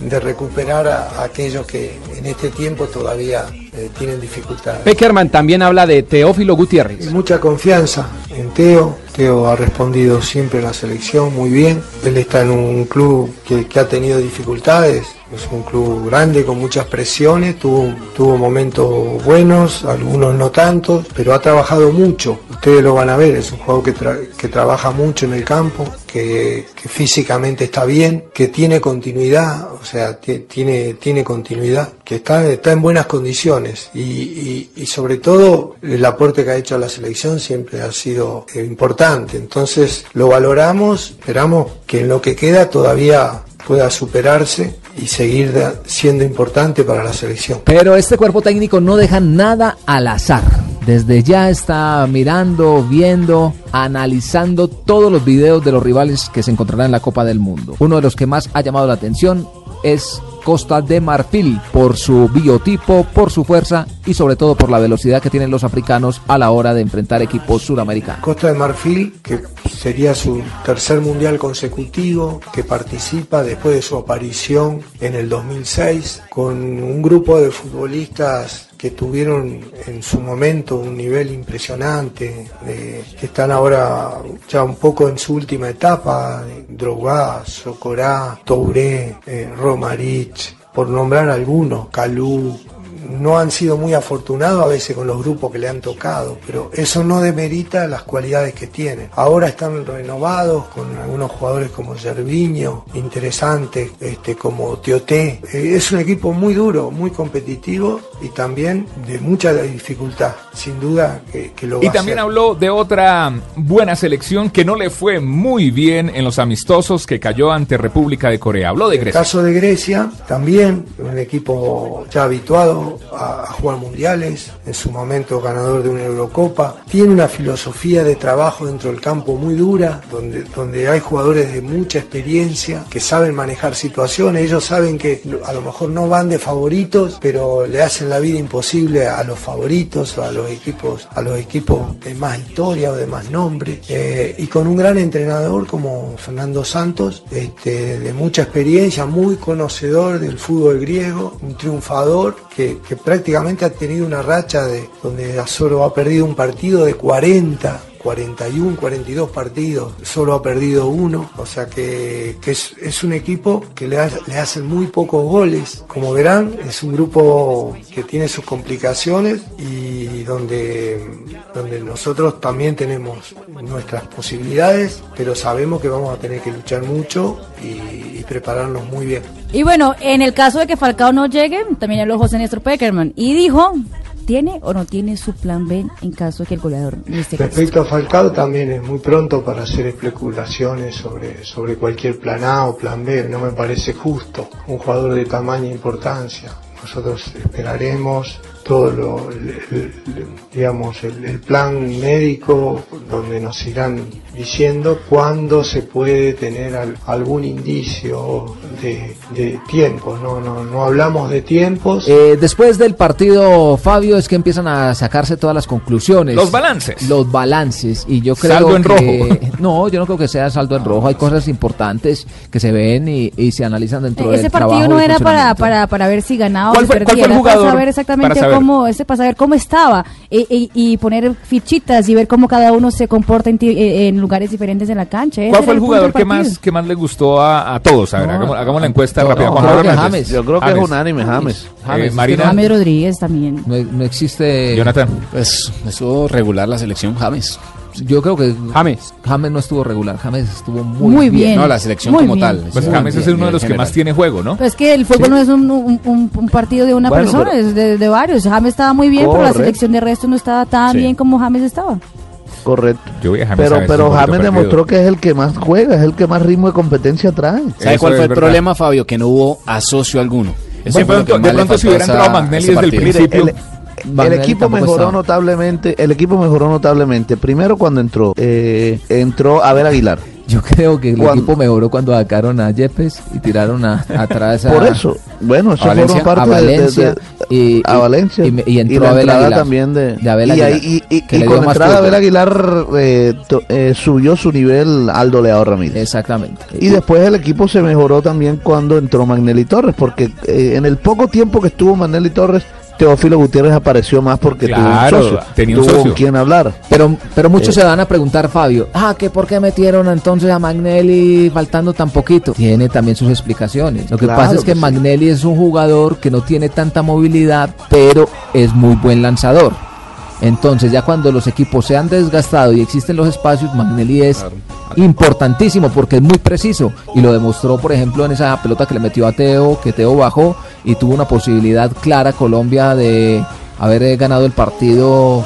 de 0.00 0.18
recuperar 0.18 0.88
a, 0.88 1.08
a 1.20 1.24
aquellos 1.24 1.66
que 1.66 1.98
en 2.16 2.26
este 2.26 2.48
tiempo 2.48 2.86
todavía 2.86 3.44
eh, 3.52 3.90
tienen 3.98 4.20
dificultades. 4.20 4.80
Peckerman 4.82 5.28
también 5.28 5.62
habla 5.62 5.86
de 5.86 6.02
Teófilo 6.02 6.56
Gutiérrez. 6.56 7.10
Mucha 7.12 7.38
confianza 7.38 8.08
en 8.30 8.50
Teo. 8.50 8.96
Teo 9.12 9.46
ha 9.48 9.56
respondido 9.56 10.22
siempre 10.22 10.58
en 10.60 10.64
la 10.66 10.72
selección 10.72 11.34
muy 11.34 11.50
bien. 11.50 11.82
Él 12.04 12.16
está 12.16 12.42
en 12.42 12.50
un 12.50 12.84
club 12.84 13.34
que, 13.46 13.66
ha 13.78 13.88
tenido 13.88 14.18
dificultades. 14.18 15.06
Es 15.34 15.46
un 15.52 15.62
club 15.62 16.06
grande 16.08 16.44
con 16.44 16.58
muchas 16.58 16.86
presiones. 16.86 17.56
Tuvo, 17.58 17.94
tuvo 18.16 18.36
momentos 18.36 19.22
buenos, 19.24 19.84
algunos 19.84 20.34
no 20.34 20.50
tantos, 20.50 21.06
pero 21.14 21.32
ha 21.34 21.40
trabajado 21.40 21.92
mucho. 21.92 22.40
Ustedes 22.50 22.82
lo 22.82 22.94
van 22.94 23.10
a 23.10 23.16
ver. 23.16 23.36
Es 23.36 23.52
un 23.52 23.58
jugador 23.58 23.84
que, 23.84 24.28
que 24.36 24.48
trabaja 24.48 24.90
mucho 24.90 25.26
en 25.26 25.34
el 25.34 25.44
campo, 25.44 25.84
que, 26.06 26.66
físicamente 26.88 27.64
está 27.64 27.84
bien, 27.84 28.24
que 28.34 28.48
tiene 28.48 28.80
continuidad. 28.80 29.72
O 29.80 29.84
sea, 29.84 30.18
ti- 30.20 30.40
tiene, 30.48 30.94
tiene 30.94 31.22
continuidad, 31.22 31.92
que 32.04 32.16
está, 32.16 32.44
está 32.50 32.72
en 32.72 32.82
buenas 32.82 33.06
condiciones. 33.06 33.88
Y, 33.94 34.00
y- 34.00 34.70
y 34.76 34.86
sobre 34.86 35.18
todo 35.18 35.76
el 35.80 36.04
aporte 36.04 36.44
que 36.44 36.50
ha 36.50 36.56
hecho 36.56 36.74
a 36.74 36.78
la 36.78 36.88
selección 36.88 37.38
siempre 37.38 37.80
ha 37.82 37.92
sido 37.92 38.46
eh, 38.52 38.64
Entonces 39.00 40.04
lo 40.12 40.28
valoramos, 40.28 41.12
esperamos 41.12 41.68
que 41.86 42.00
en 42.00 42.08
lo 42.08 42.20
que 42.20 42.36
queda 42.36 42.68
todavía 42.68 43.40
pueda 43.66 43.88
superarse 43.88 44.76
y 45.00 45.06
seguir 45.06 45.54
siendo 45.86 46.22
importante 46.22 46.84
para 46.84 47.02
la 47.02 47.14
selección. 47.14 47.62
Pero 47.64 47.96
este 47.96 48.18
cuerpo 48.18 48.42
técnico 48.42 48.78
no 48.78 48.96
deja 48.96 49.18
nada 49.18 49.78
al 49.86 50.06
azar. 50.06 50.42
Desde 50.84 51.22
ya 51.22 51.48
está 51.48 52.06
mirando, 52.10 52.82
viendo, 52.82 53.54
analizando 53.72 54.68
todos 54.68 55.10
los 55.10 55.24
videos 55.24 55.64
de 55.64 55.72
los 55.72 55.82
rivales 55.82 56.28
que 56.30 56.42
se 56.42 56.50
encontrarán 56.50 56.86
en 56.86 56.92
la 56.92 57.00
Copa 57.00 57.24
del 57.24 57.38
Mundo. 57.38 57.76
Uno 57.78 57.96
de 57.96 58.02
los 58.02 58.14
que 58.14 58.26
más 58.26 58.50
ha 58.52 58.60
llamado 58.60 58.86
la 58.86 58.94
atención 58.94 59.48
es 59.82 60.20
Costa 60.44 60.80
de 60.82 61.00
Marfil 61.00 61.60
por 61.72 61.96
su 61.96 62.28
biotipo, 62.28 63.06
por 63.14 63.30
su 63.30 63.44
fuerza 63.44 63.86
y 64.06 64.14
sobre 64.14 64.36
todo 64.36 64.54
por 64.54 64.70
la 64.70 64.78
velocidad 64.78 65.22
que 65.22 65.30
tienen 65.30 65.50
los 65.50 65.64
africanos 65.64 66.20
a 66.28 66.38
la 66.38 66.50
hora 66.50 66.74
de 66.74 66.80
enfrentar 66.80 67.22
equipos 67.22 67.62
suramericanos. 67.62 68.22
Costa 68.22 68.48
de 68.48 68.54
Marfil, 68.54 69.14
que 69.22 69.42
sería 69.68 70.14
su 70.14 70.42
tercer 70.64 71.00
mundial 71.00 71.38
consecutivo, 71.38 72.40
que 72.52 72.64
participa 72.64 73.42
después 73.42 73.74
de 73.74 73.82
su 73.82 73.96
aparición 73.96 74.80
en 75.00 75.14
el 75.14 75.28
2006, 75.28 76.22
con 76.30 76.56
un 76.82 77.02
grupo 77.02 77.40
de 77.40 77.50
futbolistas 77.50 78.69
que 78.80 78.92
tuvieron 78.92 79.60
en 79.86 80.02
su 80.02 80.20
momento 80.20 80.76
un 80.76 80.96
nivel 80.96 81.30
impresionante, 81.32 82.48
que 82.64 83.26
están 83.26 83.50
ahora 83.50 84.22
ya 84.48 84.64
un 84.64 84.76
poco 84.76 85.06
en 85.06 85.18
su 85.18 85.34
última 85.34 85.68
etapa, 85.68 86.42
Drogba, 86.66 87.44
Socorá, 87.44 88.40
Touré, 88.42 89.16
eh, 89.26 89.52
Romarich, 89.54 90.56
por 90.72 90.88
nombrar 90.88 91.28
algunos, 91.28 91.88
Calú, 91.88 92.58
no 93.08 93.38
han 93.38 93.50
sido 93.50 93.76
muy 93.76 93.94
afortunados 93.94 94.64
a 94.64 94.68
veces 94.68 94.96
con 94.96 95.06
los 95.06 95.18
grupos 95.18 95.50
que 95.52 95.58
le 95.58 95.68
han 95.68 95.80
tocado, 95.80 96.38
pero 96.46 96.70
eso 96.74 97.02
no 97.04 97.20
demerita 97.20 97.86
las 97.86 98.02
cualidades 98.02 98.54
que 98.54 98.66
tienen. 98.66 99.08
Ahora 99.14 99.48
están 99.48 99.84
renovados 99.86 100.66
con 100.66 100.96
algunos 100.96 101.30
jugadores 101.30 101.70
como 101.70 101.94
Gerviño, 101.94 102.84
interesantes, 102.94 103.90
este, 104.00 104.34
como 104.36 104.76
Tioté. 104.78 105.40
Eh, 105.52 105.72
es 105.76 105.92
un 105.92 106.00
equipo 106.00 106.32
muy 106.32 106.54
duro, 106.54 106.90
muy 106.90 107.10
competitivo 107.10 108.00
y 108.22 108.28
también 108.28 108.86
de 109.06 109.18
mucha 109.18 109.52
dificultad. 109.52 110.32
Sin 110.52 110.80
duda 110.80 111.22
que, 111.30 111.52
que 111.52 111.66
lo 111.66 111.78
va 111.78 111.84
Y 111.84 111.88
a 111.88 111.92
también 111.92 112.18
hacer. 112.18 112.24
habló 112.28 112.54
de 112.54 112.70
otra 112.70 113.32
buena 113.56 113.94
selección 113.96 114.50
que 114.50 114.64
no 114.64 114.76
le 114.76 114.90
fue 114.90 115.20
muy 115.20 115.70
bien 115.70 116.10
en 116.14 116.24
los 116.24 116.38
amistosos 116.38 117.06
que 117.06 117.20
cayó 117.20 117.52
ante 117.52 117.76
República 117.76 118.28
de 118.30 118.38
Corea. 118.38 118.70
Habló 118.70 118.88
de 118.88 118.96
En 118.96 119.00
el 119.00 119.04
Grecia. 119.06 119.20
caso 119.20 119.42
de 119.42 119.52
Grecia, 119.52 120.10
también 120.26 120.86
un 120.98 121.18
equipo 121.18 122.04
ya 122.10 122.24
habituado 122.24 122.89
a, 123.12 123.46
jugar 123.52 123.78
mundiales, 123.78 124.50
en 124.66 124.74
su 124.74 124.90
momento 124.90 125.40
ganador 125.40 125.82
de 125.82 125.90
una 125.90 126.04
Eurocopa, 126.04 126.82
tiene 126.88 127.12
una 127.12 127.28
filosofía 127.28 128.04
de 128.04 128.16
trabajo 128.16 128.66
dentro 128.66 128.90
del 128.90 129.00
campo 129.00 129.34
muy 129.34 129.54
dura, 129.54 130.00
donde, 130.10 130.44
donde 130.44 130.88
hay 130.88 131.00
jugadores 131.00 131.52
de 131.52 131.62
mucha 131.62 131.98
experiencia 131.98 132.84
que 132.88 133.00
saben 133.00 133.34
manejar 133.34 133.74
situaciones, 133.74 134.44
ellos 134.44 134.64
saben 134.64 134.98
que 134.98 135.22
a 135.44 135.52
lo 135.52 135.62
mejor 135.62 135.90
no 135.90 136.08
van 136.08 136.28
de 136.28 136.38
favoritos, 136.38 137.18
pero 137.20 137.66
le 137.66 137.82
hacen 137.82 138.08
la 138.08 138.18
vida 138.18 138.38
imposible 138.38 139.06
a 139.06 139.22
los 139.24 139.38
favoritos, 139.38 140.18
a 140.18 140.30
los 140.32 140.50
equipos, 140.50 141.08
a 141.14 141.22
los 141.22 141.38
equipos 141.38 141.98
de 142.00 142.14
más 142.14 142.38
historia 142.38 142.92
o 142.92 142.96
de 142.96 143.06
más 143.06 143.30
nombre, 143.30 143.80
eh, 143.88 144.34
y 144.38 144.46
con 144.46 144.66
un 144.66 144.76
gran 144.76 144.98
entrenador 144.98 145.66
como 145.66 146.14
Fernando 146.16 146.64
Santos, 146.64 147.24
este, 147.30 147.98
de 147.98 148.12
mucha 148.12 148.42
experiencia, 148.42 149.06
muy 149.06 149.36
conocedor 149.36 150.18
del 150.18 150.38
fútbol 150.38 150.80
griego, 150.80 151.36
un 151.42 151.56
triunfador 151.56 152.36
que, 152.86 152.96
prácticamente 152.96 153.64
ha 153.64 153.70
tenido 153.70 154.06
una 154.06 154.22
racha 154.22 154.66
de 154.66 154.88
donde 155.02 155.38
Azoro 155.38 155.84
ha 155.84 155.94
perdido 155.94 156.24
un 156.24 156.34
partido 156.34 156.84
de 156.84 156.94
40 156.94 157.80
41, 158.02 158.76
42 158.80 159.30
partidos, 159.30 159.92
solo 160.02 160.34
ha 160.34 160.42
perdido 160.42 160.88
uno, 160.88 161.30
o 161.36 161.44
sea 161.46 161.66
que, 161.66 162.36
es 162.46 163.04
un 163.04 163.12
equipo 163.12 163.62
que 163.74 163.86
le, 163.86 163.98
ha- 163.98 164.10
le 164.26 164.38
hacen 164.38 164.66
muy 164.66 164.86
pocos 164.86 165.24
goles. 165.24 165.84
Como 165.86 166.12
verán, 166.12 166.54
es 166.68 166.82
un 166.82 166.92
grupo 166.92 167.76
que 167.94 168.02
tiene 168.02 168.26
sus 168.28 168.44
complicaciones 168.44 169.42
y 169.58 170.22
donde, 170.24 171.04
donde 171.54 171.80
nosotros 171.80 172.40
también 172.40 172.74
tenemos 172.76 173.34
nuestras 173.62 174.04
posibilidades, 174.08 175.02
pero 175.16 175.34
sabemos 175.34 175.80
que 175.80 175.88
vamos 175.88 176.16
a 176.16 176.20
tener 176.20 176.40
que 176.40 176.52
luchar 176.52 176.82
mucho 176.82 177.38
y, 177.62 178.18
y 178.18 178.24
prepararnos 178.28 178.84
muy 178.88 179.06
bien. 179.06 179.22
Y 179.52 179.62
bueno, 179.62 179.94
en 180.00 180.22
el 180.22 180.32
caso 180.32 180.58
de 180.60 180.66
que 180.66 180.76
Falcao 180.76 181.12
no 181.12 181.26
llegue, 181.26 181.64
también 181.78 182.00
habló 182.02 182.18
José 182.18 182.38
Néstor 182.38 182.60
Peckerman 182.62 183.12
y 183.16 183.34
dijo, 183.34 183.74
¿tiene 184.26 184.60
o 184.62 184.72
no 184.72 184.84
tiene 184.84 185.16
su 185.16 185.32
plan 185.32 185.66
B 185.66 185.86
en 186.02 186.12
caso 186.12 186.42
de 186.42 186.48
que 186.48 186.54
el 186.54 186.60
goleador 186.60 186.98
no 187.06 187.16
esté? 187.16 187.36
Respecto 187.36 187.80
a 187.80 187.84
Falcao 187.84 188.32
también 188.32 188.70
es 188.72 188.82
muy 188.82 188.98
pronto 188.98 189.44
para 189.44 189.62
hacer 189.62 189.86
especulaciones 189.86 190.96
sobre, 190.96 191.44
sobre 191.44 191.76
cualquier 191.76 192.18
plan 192.18 192.44
A 192.44 192.66
o 192.66 192.76
plan 192.76 193.04
B, 193.04 193.28
no 193.28 193.38
me 193.40 193.50
parece 193.50 193.92
justo 193.92 194.48
un 194.66 194.78
jugador 194.78 195.14
de 195.14 195.24
tamaña 195.24 195.70
importancia. 195.70 196.50
Nosotros 196.82 197.34
esperaremos 197.34 198.40
todo 198.64 198.90
lo, 198.90 199.30
el- 199.30 199.58
el- 199.70 199.92
digamos, 200.52 201.02
el, 201.04 201.24
el 201.24 201.40
plan 201.40 201.80
médico 202.00 202.82
donde 203.10 203.40
nos 203.40 203.66
irán 203.66 204.04
diciendo 204.34 204.98
cuándo 205.08 205.64
se 205.64 205.82
puede 205.82 206.34
tener 206.34 206.76
al- 206.76 206.96
algún 207.06 207.44
indicio 207.44 208.54
de, 208.80 209.16
de 209.34 209.60
tiempos, 209.68 210.20
no, 210.22 210.40
no, 210.40 210.64
no 210.64 210.84
hablamos 210.84 211.30
de 211.30 211.42
tiempos. 211.42 212.06
Eh, 212.08 212.36
después 212.40 212.78
del 212.78 212.94
partido, 212.94 213.76
Fabio, 213.76 214.16
es 214.16 214.28
que 214.28 214.36
empiezan 214.36 214.68
a 214.68 214.94
sacarse 214.94 215.36
todas 215.36 215.54
las 215.54 215.66
conclusiones. 215.66 216.34
Los 216.36 216.50
balances. 216.50 217.08
Los 217.08 217.30
balances. 217.30 218.04
Y 218.08 218.20
yo 218.20 218.34
creo 218.36 218.52
Saldo 218.54 218.76
en 218.76 218.82
que... 218.82 218.88
rojo. 218.88 219.40
No, 219.60 219.88
yo 219.88 219.98
no 220.00 220.06
creo 220.06 220.16
que 220.18 220.28
sea 220.28 220.48
saldo 220.48 220.76
en 220.76 220.84
rojo. 220.84 221.06
Hay 221.08 221.16
cosas 221.16 221.46
importantes 221.48 222.26
que 222.50 222.58
se 222.60 222.72
ven 222.72 223.08
y, 223.08 223.30
y 223.36 223.52
se 223.52 223.64
analizan 223.64 224.02
dentro 224.02 224.30
del 224.30 224.40
Ese 224.40 224.48
trabajo. 224.48 224.70
partido 224.72 224.88
no 224.94 225.00
era 225.00 225.18
para, 225.18 225.54
para, 225.54 225.86
para 225.86 226.08
ver 226.08 226.22
si 226.22 226.38
ganaba 226.38 226.70
o 226.70 226.74
¿Cuál 226.74 226.86
si 226.86 226.92
fue- 226.92 226.96
cuál 226.96 227.04
fue 227.04 227.10
perdía, 227.14 227.24
el 227.26 227.30
era 227.32 227.38
jugador? 227.38 227.60
para 227.64 227.72
saber 227.72 227.88
exactamente 227.88 228.28
Para 228.28 228.40
saber. 228.40 228.49
Cómo 228.54 228.86
ese 228.86 229.04
para 229.04 229.18
saber 229.18 229.36
cómo 229.36 229.54
estaba 229.54 230.04
y, 230.30 230.96
poner 230.98 231.34
fichitas 231.34 232.08
y 232.08 232.14
ver 232.14 232.26
cómo 232.28 232.48
cada 232.48 232.72
uno 232.72 232.90
se 232.90 233.08
comporta 233.08 233.50
en, 233.50 233.58
ti- 233.58 233.68
eh, 233.70 234.08
en 234.08 234.20
lugares 234.20 234.50
diferentes 234.50 234.88
en 234.88 234.96
la 234.96 235.06
cancha. 235.06 235.42
¿Cuál 235.50 235.64
fue 235.64 235.74
el 235.74 235.80
jugador 235.80 236.12
que 236.12 236.24
más, 236.24 236.58
que 236.58 236.70
más 236.72 236.86
le 236.86 236.94
gustó 236.94 237.40
a, 237.40 237.74
a 237.74 237.80
todos? 237.80 238.12
A 238.14 238.18
ver, 238.20 238.28
No, 238.28 238.34
hagamos, 238.34 238.56
hagamos 238.56 238.80
la 238.80 238.86
encuesta 238.88 239.22
no, 239.22 239.28
rápida. 239.30 239.48
Juan 239.50 239.78
creo. 239.80 239.94
James. 239.96 240.28
Yo 240.28 240.44
creo 240.44 240.60
que 240.60 240.66
James. 240.66 240.82
es 240.82 240.88
unánime, 240.90 241.24
James. 241.24 241.64
Eh, 241.64 242.04
es 242.04 242.10
que 242.10 242.10
Marina. 242.12 242.44
James 242.44 242.68
Rodríguez 242.68 243.18
también. 243.18 243.62
No, 243.66 243.76
no 243.76 244.04
existe... 244.04 244.76
Jonathan. 244.76 245.08
Pues 245.32 245.72
estuvo 245.86 246.28
regular 246.28 246.68
la 246.68 246.78
selección 246.78 247.14
James. 247.16 247.58
Yo 248.06 248.22
creo 248.22 248.36
que 248.36 248.54
James. 248.72 249.14
James 249.26 249.50
no 249.52 249.58
estuvo 249.58 249.84
regular. 249.84 250.16
James 250.18 250.48
estuvo 250.48 250.82
muy, 250.84 251.14
Muy 251.14 251.30
bien. 251.30 251.44
bien. 251.50 251.56
No, 251.60 251.66
la 251.66 251.78
selección 251.78 252.12
Muy 252.14 252.22
como 252.22 252.34
bien. 252.34 252.46
tal. 252.46 252.64
Pues 252.72 252.88
James 252.90 253.14
es 253.16 253.24
bien, 253.26 253.36
uno 253.36 253.46
de 253.46 253.52
los 253.52 253.60
que 253.62 253.66
general. 253.68 253.86
más 253.86 253.92
tiene 253.92 254.12
juego, 254.12 254.42
¿no? 254.42 254.56
Pues 254.56 254.74
que 254.74 254.94
el 254.94 255.06
fútbol 255.06 255.30
no 255.30 255.36
es 255.38 255.48
un, 255.48 255.70
un- 255.70 256.00
un- 256.04 256.30
un 256.34 256.48
partido 256.48 256.86
de 256.86 256.94
una 256.94 257.08
Bueno, 257.08 257.24
persona, 257.24 257.50
pero- 257.52 257.66
es 257.68 257.74
de, 257.74 257.98
de 257.98 258.08
varios. 258.08 258.44
James 258.44 258.70
estaba 258.70 258.92
muy 258.92 259.08
bien, 259.08 259.26
pero 259.30 259.42
la 259.42 259.52
selección 259.52 259.92
de 259.92 260.00
resto 260.00 260.26
no 260.28 260.36
estaba 260.36 260.66
tan 260.66 260.92
Sí. 260.92 260.98
bien 260.98 261.14
como 261.14 261.38
James 261.38 261.62
estaba. 261.62 261.98
Correcto. 262.64 263.10
Yo 263.22 263.32
vi 263.32 263.40
a 263.42 263.46
James 263.46 263.66
a 263.66 263.68
Pero, 263.70 263.80
un 263.80 263.86
pero 263.86 264.10
James 264.10 264.26
perdido. 264.30 264.52
demostró 264.52 264.86
que 264.86 265.00
es 265.00 265.06
el 265.06 265.18
que 265.18 265.32
más 265.34 265.56
juega, 265.56 265.96
es 265.96 266.02
el 266.02 266.14
que 266.14 266.26
más 266.26 266.42
ritmo 266.42 266.66
de 266.66 266.72
competencia 266.74 267.32
trae. 267.32 267.62
¿Sabe 267.78 267.94
Eso 267.94 268.00
cuál 268.00 268.12
es 268.12 268.16
fue 268.18 268.24
el 268.24 268.28
verdad. 268.28 268.34
problema, 268.34 268.74
Fabio? 268.74 269.06
Que 269.06 269.16
no 269.18 269.28
hubo 269.28 269.58
asocio 269.66 270.20
alguno. 270.20 270.52
Eso 270.84 270.98
De 270.98 271.04
pronto, 271.04 271.36
que 271.36 271.48
de 271.48 271.54
pronto 271.54 271.78
si 271.78 271.86
hubiera 271.88 272.04
a 272.04 272.06
entrado 272.06 272.30
Magnelli 272.30 272.66
desde 272.74 273.24
el. 273.24 273.44
Mire, 273.44 273.54
el, 274.04 274.32
equipo 274.32 274.68
mejoró 274.68 275.10
notablemente, 275.12 275.94
el 276.02 276.10
equipo 276.10 276.38
mejoró 276.38 276.68
notablemente. 276.68 277.36
Primero 277.36 277.76
cuando 277.76 278.00
entró, 278.00 278.32
eh, 278.36 278.98
entró 279.08 279.62
Abel 279.64 279.86
Aguilar. 279.86 280.18
Yo 280.48 280.62
creo 280.62 281.00
que 281.00 281.10
el 281.10 281.16
Cuando- 281.16 281.42
equipo 281.42 281.54
mejoró 281.56 281.90
cuando 281.90 282.10
sacaron 282.12 282.58
a 282.58 282.72
Yepes 282.72 283.22
y 283.32 283.38
tiraron 283.38 283.84
a, 283.84 284.04
atrás 284.18 284.64
a... 284.66 284.72
Por 284.72 284.84
eso, 284.84 285.16
bueno, 285.40 285.74
eso 285.74 285.86
Valencia, 285.86 286.24
parte 286.24 286.40
a 286.40 286.44
de- 286.46 286.50
de- 286.50 286.60
Valencia 286.60 287.14
de- 287.14 287.54
y, 287.56 287.82
a 287.86 287.94
y- 287.96 288.00
Valencia 288.00 288.44
y, 288.46 288.50
me- 288.50 288.64
y 288.66 288.80
entró 288.80 288.98
la 289.04 289.10
Abel 289.10 289.30
Aguilar. 289.30 289.54
también 289.60 289.94
de, 289.94 290.28
Abel 290.28 290.48
y, 290.48 290.50
Aguilar, 290.60 290.72
y, 290.82 291.04
y- 291.08 291.24
y 291.36 291.44
con 291.44 291.62
entrada 291.64 291.92
de 291.92 291.98
Abel. 291.98 292.14
Aguilar 292.16 292.84
eh, 292.98 293.34
to- 293.46 293.62
eh, 293.68 293.92
subió 293.94 294.34
su 294.34 294.50
nivel 294.50 295.08
Aldo 295.08 295.40
Leao 295.40 295.64
Ramírez. 295.64 296.02
Exactamente. 296.02 296.62
Y 296.80 296.88
después 296.88 297.22
el 297.24 297.36
equipo 297.36 297.68
se 297.68 297.80
mejoró 297.80 298.20
también 298.20 298.58
cuando 298.60 298.98
entró 298.98 299.24
Magnelli 299.26 299.66
Torres, 299.66 299.94
porque 299.96 300.32
eh, 300.48 300.72
en 300.74 300.84
el 300.84 300.96
poco 300.96 301.28
tiempo 301.28 301.60
que 301.60 301.68
estuvo 301.68 301.94
Magnelli 301.94 302.30
Torres, 302.30 302.64
Teófilo 303.00 303.38
Gutiérrez 303.38 303.72
apareció 303.72 304.20
más 304.20 304.38
porque 304.38 304.66
Claro, 304.66 305.16
tuvo 305.16 305.28
un 305.28 305.34
socio, 305.36 305.52
tenía 305.54 305.76
un 305.76 305.82
tuvo 305.82 305.90
socio. 305.94 306.02
con 306.04 306.12
quien 306.12 306.36
hablar. 306.36 306.72
Pero, 306.90 307.16
pero 307.34 307.48
muchos 307.48 307.70
Eh. 307.76 307.80
se 307.80 307.86
van 307.86 307.98
a 307.98 308.04
preguntar, 308.04 308.48
Fabio, 308.50 308.88
ah, 308.92 309.14
que 309.18 309.30
por 309.30 309.46
qué 309.46 309.58
metieron 309.58 310.06
entonces 310.08 310.50
a 310.50 310.58
Magnelli 310.58 311.50
faltando 311.50 311.94
tan 311.94 312.10
poquito. 312.10 312.52
Tiene 312.52 312.88
también 312.90 313.16
sus 313.16 313.30
explicaciones. 313.30 314.10
Lo 314.10 314.18
que 314.18 314.26
Claro 314.26 314.40
pasa 314.42 314.54
es 314.56 314.60
que 314.60 314.66
que 314.66 314.74
sí. 314.74 314.80
Magnelli 314.80 315.30
es 315.30 315.44
un 315.44 315.56
jugador 315.56 316.18
que 316.18 316.30
no 316.30 316.42
tiene 316.42 316.68
tanta 316.68 317.00
movilidad, 317.02 317.70
pero 317.88 318.28
es 318.52 318.72
muy 318.74 318.94
buen 318.96 319.22
lanzador. 319.22 319.72
Entonces, 320.40 320.90
ya 320.90 321.02
cuando 321.02 321.30
los 321.30 321.46
equipos 321.46 321.86
se 321.86 321.96
han 321.96 322.08
desgastado 322.08 322.72
y 322.72 322.80
existen 322.80 323.16
los 323.16 323.28
espacios, 323.28 323.74
Magnelli 323.74 324.22
es 324.22 324.44
importantísimo 324.96 325.90
porque 325.90 326.16
es 326.16 326.22
muy 326.22 326.38
preciso. 326.38 326.92
Y 327.14 327.20
lo 327.20 327.32
demostró, 327.32 327.78
por 327.78 327.92
ejemplo, 327.92 328.24
en 328.24 328.32
esa 328.32 328.60
pelota 328.62 328.86
que 328.86 328.94
le 328.94 329.00
metió 329.00 329.26
a 329.26 329.32
Teo, 329.32 329.80
que 329.80 329.92
Teo 329.92 330.16
bajó 330.16 330.56
y 330.84 330.94
tuvo 330.94 331.14
una 331.14 331.28
posibilidad 331.28 331.90
clara 332.00 332.32
Colombia 332.32 332.94
de 332.94 333.44
haber 333.78 334.02
eh, 334.02 334.16
ganado 334.16 334.46
el 334.46 334.52
partido 334.52 335.44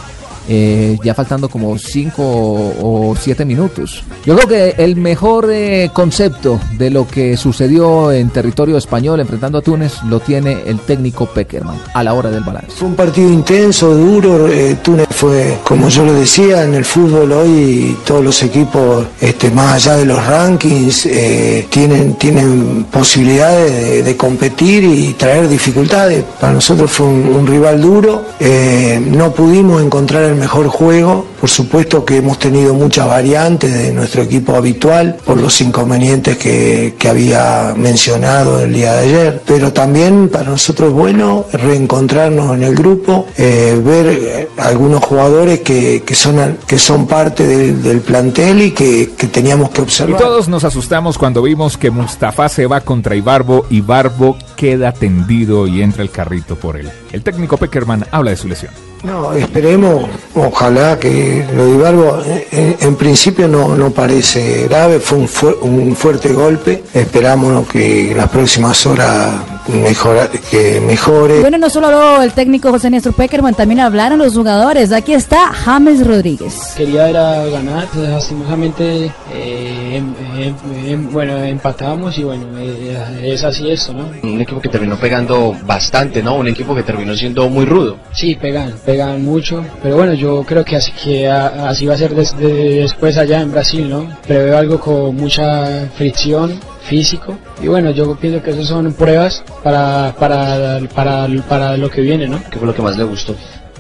eh, 0.49 0.97
ya 1.03 1.15
faltando 1.15 1.49
como 1.49 1.77
5 1.79 2.23
o 2.23 3.15
7 3.19 3.45
minutos. 3.45 4.03
Yo 4.25 4.37
creo 4.37 4.49
que 4.49 4.83
el 4.83 4.97
mejor 4.97 5.49
eh, 5.51 5.91
concepto 5.93 6.61
de 6.79 6.91
lo 6.91 7.07
que 7.07 7.37
sucedió 7.37 8.13
en 8.13 8.31
territorio 8.31 8.77
español 8.77 9.21
enfrentando 9.21 9.59
a 9.59 9.63
Túnez 9.63 9.95
lo 10.09 10.21
tiene 10.21 10.59
el 10.67 10.79
técnico 10.81 11.27
Peckerman 11.27 11.77
a 11.95 12.03
la 12.03 12.15
hora 12.15 12.31
del 12.31 12.43
balance. 12.43 12.71
Fue 12.77 12.89
un 12.89 12.95
partido 12.95 13.31
intenso, 13.31 13.95
duro. 13.95 14.49
eh, 14.49 14.77
Túnez 14.83 15.07
fue, 15.11 15.59
como 15.65 15.89
yo 15.89 16.05
lo 16.05 16.13
decía, 16.15 16.65
en 16.65 16.75
el 16.75 16.85
fútbol 16.85 17.33
hoy 17.33 17.97
todos 18.05 18.23
los 18.25 18.43
equipos, 18.43 19.07
este, 19.21 19.51
más 19.51 19.75
allá 19.75 19.97
de 19.99 20.05
los 20.07 20.25
rankings, 20.27 21.07
eh, 21.07 21.67
tienen, 21.71 22.15
tienen 22.15 22.85
posibilidades 22.91 23.73
de, 23.73 24.03
de 24.03 24.17
competir 24.17 24.85
y 24.85 25.15
traer 25.15 25.49
dificultades. 25.49 26.25
Para 26.41 26.53
nosotros 26.55 26.91
fue 26.91 27.07
un, 27.07 27.27
un 27.29 27.47
rival 27.47 27.81
duro. 27.81 28.25
eh, 28.41 29.01
no 29.05 29.33
pudimos 29.33 29.83
encontrar 29.83 30.25
el 30.25 30.34
mejor 30.35 30.69
juego. 30.69 31.27
Por 31.41 31.51
supuesto 31.51 32.05
que 32.05 32.17
hemos 32.19 32.39
tenido 32.39 32.75
muchas 32.75 33.07
variantes 33.07 33.73
de 33.73 33.93
nuestro 33.93 34.23
equipo 34.23 34.55
habitual 34.57 35.17
por 35.25 35.41
los 35.41 35.61
inconvenientes 35.61 36.37
que, 36.37 36.95
que 36.99 37.09
había 37.09 37.75
mencionado 37.77 38.61
el 38.61 38.73
día 38.73 38.93
de 38.95 38.99
ayer. 39.01 39.43
Pero 39.47 39.73
también 39.73 40.29
para 40.29 40.51
nosotros 40.51 40.89
es 40.91 40.95
bueno 40.95 41.47
reencontrarnos 41.53 42.55
en 42.57 42.63
el 42.63 42.75
grupo, 42.75 43.27
eh, 43.37 43.81
ver 43.85 44.07
eh, 44.07 44.49
algunos 44.59 45.03
jugadores 45.05 45.61
que, 45.61 46.03
que 46.05 46.15
son, 46.15 46.59
que 46.67 46.79
son 46.79 47.07
parte 47.07 47.47
del, 47.47 48.01
plantel 48.01 48.63
y 48.63 48.71
que, 48.73 49.13
que 49.17 49.27
teníamos 49.29 49.71
que 49.71 49.81
Y 49.81 49.85
observar. 49.85 50.21
todos 50.21 50.49
nos 50.49 50.65
asustamos 50.65 51.17
cuando 51.19 51.43
vimos 51.43 51.77
que 51.77 51.91
Mustafa 51.91 52.49
se 52.49 52.67
va 52.67 52.81
contra 52.81 53.15
Ibarbo 53.15 53.67
y 53.71 53.81
Barbo 53.81 54.37
queda 54.57 54.93
tendido 54.93 55.67
y 55.67 55.83
entra 55.83 56.03
el 56.03 56.11
carrito 56.11 56.57
por 56.57 56.77
él. 56.77 56.91
El 57.13 57.23
técnico 57.23 57.57
Peckerman 57.57 58.07
habla 58.11 58.31
de 58.31 58.37
su 58.37 58.49
lesión. 58.49 58.73
No, 59.05 59.35
esperemos, 59.35 60.09
ojalá 60.35 60.99
que 60.99 61.47
lo 61.55 61.67
de 61.67 61.75
Ibarbo 61.75 62.23
eh, 62.25 62.77
en, 62.81 62.97
principio 62.97 63.47
no, 63.47 63.77
no 63.77 63.91
parece 63.91 64.67
grave, 64.67 64.99
fue 64.99 65.19
un, 65.19 65.29
un 65.61 65.95
fuerte 65.95 66.33
golpe, 66.33 66.83
esperamos 66.95 67.69
que 67.69 68.15
las 68.17 68.31
próximas 68.31 68.87
horas 68.87 69.54
mejora, 69.69 70.29
que 70.51 70.81
mejore. 70.81 71.41
Bueno, 71.41 71.59
no 71.59 71.71
solo 71.71 71.87
habló 71.89 72.23
el 72.23 72.33
técnico 72.33 72.71
José 72.71 72.91
Néstor 72.91 73.15
Peckerman, 73.15 73.55
también 73.55 73.81
hablaron 73.81 74.19
los 74.19 74.35
jugadores. 74.35 74.93
Aquí 74.93 75.13
está 75.15 75.47
James 75.53 76.07
Rodríguez. 76.07 76.75
quería 76.77 77.09
era 77.09 77.45
ganar, 77.47 77.87
pues, 77.93 78.09
lastimosamente, 78.09 79.11
eh, 79.33 79.97
em- 79.97 80.15
em- 80.37 80.55
em- 80.87 81.13
bueno, 81.13 81.37
empatamos 81.43 82.17
y 82.19 82.25
bueno, 82.25 82.47
eh, 82.59 83.21
es 83.23 83.45
así 83.45 83.71
esto, 83.71 83.93
¿no? 83.93 84.09
Un 84.23 84.41
equipo 84.41 84.61
que 84.61 84.69
terminó 84.69 84.97
pegando 84.97 85.55
bastante, 85.67 86.23
¿no? 86.23 86.35
Un 86.37 86.49
equipo 86.49 86.75
que 86.75 86.83
terminó 86.83 87.15
siendo 87.17 87.49
muy 87.49 87.65
rudo. 87.65 87.97
Sí, 88.13 88.35
pegan, 88.35 88.75
pegan 88.85 89.25
mucho, 89.25 89.65
pero 89.83 89.97
bueno, 89.97 90.15
yo 90.15 90.45
creo 90.47 90.65
que 90.65 90.77
así, 90.77 90.93
que 90.93 91.29
a- 91.29 91.69
así 91.69 91.87
va 91.87 91.95
a 91.95 91.99
ser 91.99 92.15
des- 92.15 92.37
de- 92.37 92.81
después 92.83 93.17
allá 93.17 93.41
en 93.41 93.53
Brasil, 93.53 93.89
¿no? 93.89 94.07
Preveo 94.27 94.59
algo 94.59 94.81
con 94.81 95.17
mucha 95.17 95.89
fricción 95.97 96.61
físico 96.85 97.37
y 97.63 97.69
bueno, 97.69 97.91
yo 97.91 98.15
pienso 98.17 98.43
que 98.43 98.51
esas 98.51 98.67
son 98.67 98.93
pruebas 98.93 99.43
para, 99.63 100.15
para, 100.19 100.81
para, 100.95 101.27
para 101.49 101.77
lo 101.77 101.91
que 101.91 102.01
viene, 102.03 102.29
¿no? 102.29 102.39
¿Qué 102.51 102.59
fue 102.59 102.67
lo 102.67 102.75
que 102.75 102.83
más 102.83 102.97
le 102.97 103.05
gustó? 103.05 103.35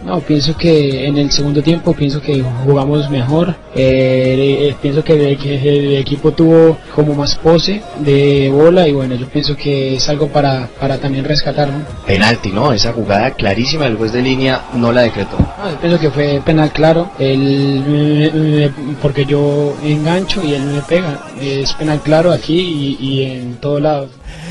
No, 0.04 0.20
pienso 0.20 0.56
que 0.56 1.06
en 1.06 1.16
el 1.16 1.30
segundo 1.30 1.62
tiempo 1.62 1.94
pienso 1.94 2.20
que 2.20 2.42
jugamos 2.64 3.08
mejor, 3.10 3.54
Eh, 3.74 4.68
eh, 4.68 4.76
pienso 4.80 5.02
que 5.02 5.14
el, 5.14 5.22
el 5.44 5.96
equipo 5.96 6.32
tuvo 6.32 6.78
como 6.94 7.14
más 7.14 7.34
pose 7.36 7.82
de 7.98 8.50
bola 8.50 8.86
y 8.86 8.92
bueno, 8.92 9.14
yo 9.16 9.26
pienso 9.28 9.56
que 9.56 9.96
es 9.96 10.08
algo 10.08 10.28
para, 10.28 10.68
para 10.78 10.98
también 10.98 11.24
rescatar, 11.24 11.68
¿no? 11.68 11.84
Penalti, 12.06 12.50
¿no? 12.50 12.72
Esa 12.72 12.92
jugada 12.92 13.32
clarísima, 13.32 13.86
el 13.86 13.96
juez 13.96 14.12
de 14.12 14.22
línea 14.22 14.62
no 14.74 14.92
la 14.92 15.02
decretó. 15.02 15.36
Ah, 15.58 15.70
yo 15.70 15.78
pienso 15.78 15.98
que 15.98 16.10
fue 16.10 16.40
penal 16.44 16.72
claro, 16.72 17.10
él, 17.18 17.84
eh, 17.86 18.70
porque 19.02 19.24
yo 19.24 19.74
engancho 19.82 20.42
y 20.44 20.54
él 20.54 20.62
me 20.62 20.80
pega. 20.82 21.20
Es 21.40 21.72
penal 21.74 22.00
claro 22.00 22.32
aquí 22.32 22.58
y, 23.00 23.04
y 23.04 23.22
en 23.24 23.54
todos 23.56 23.80
lados. 23.80 24.10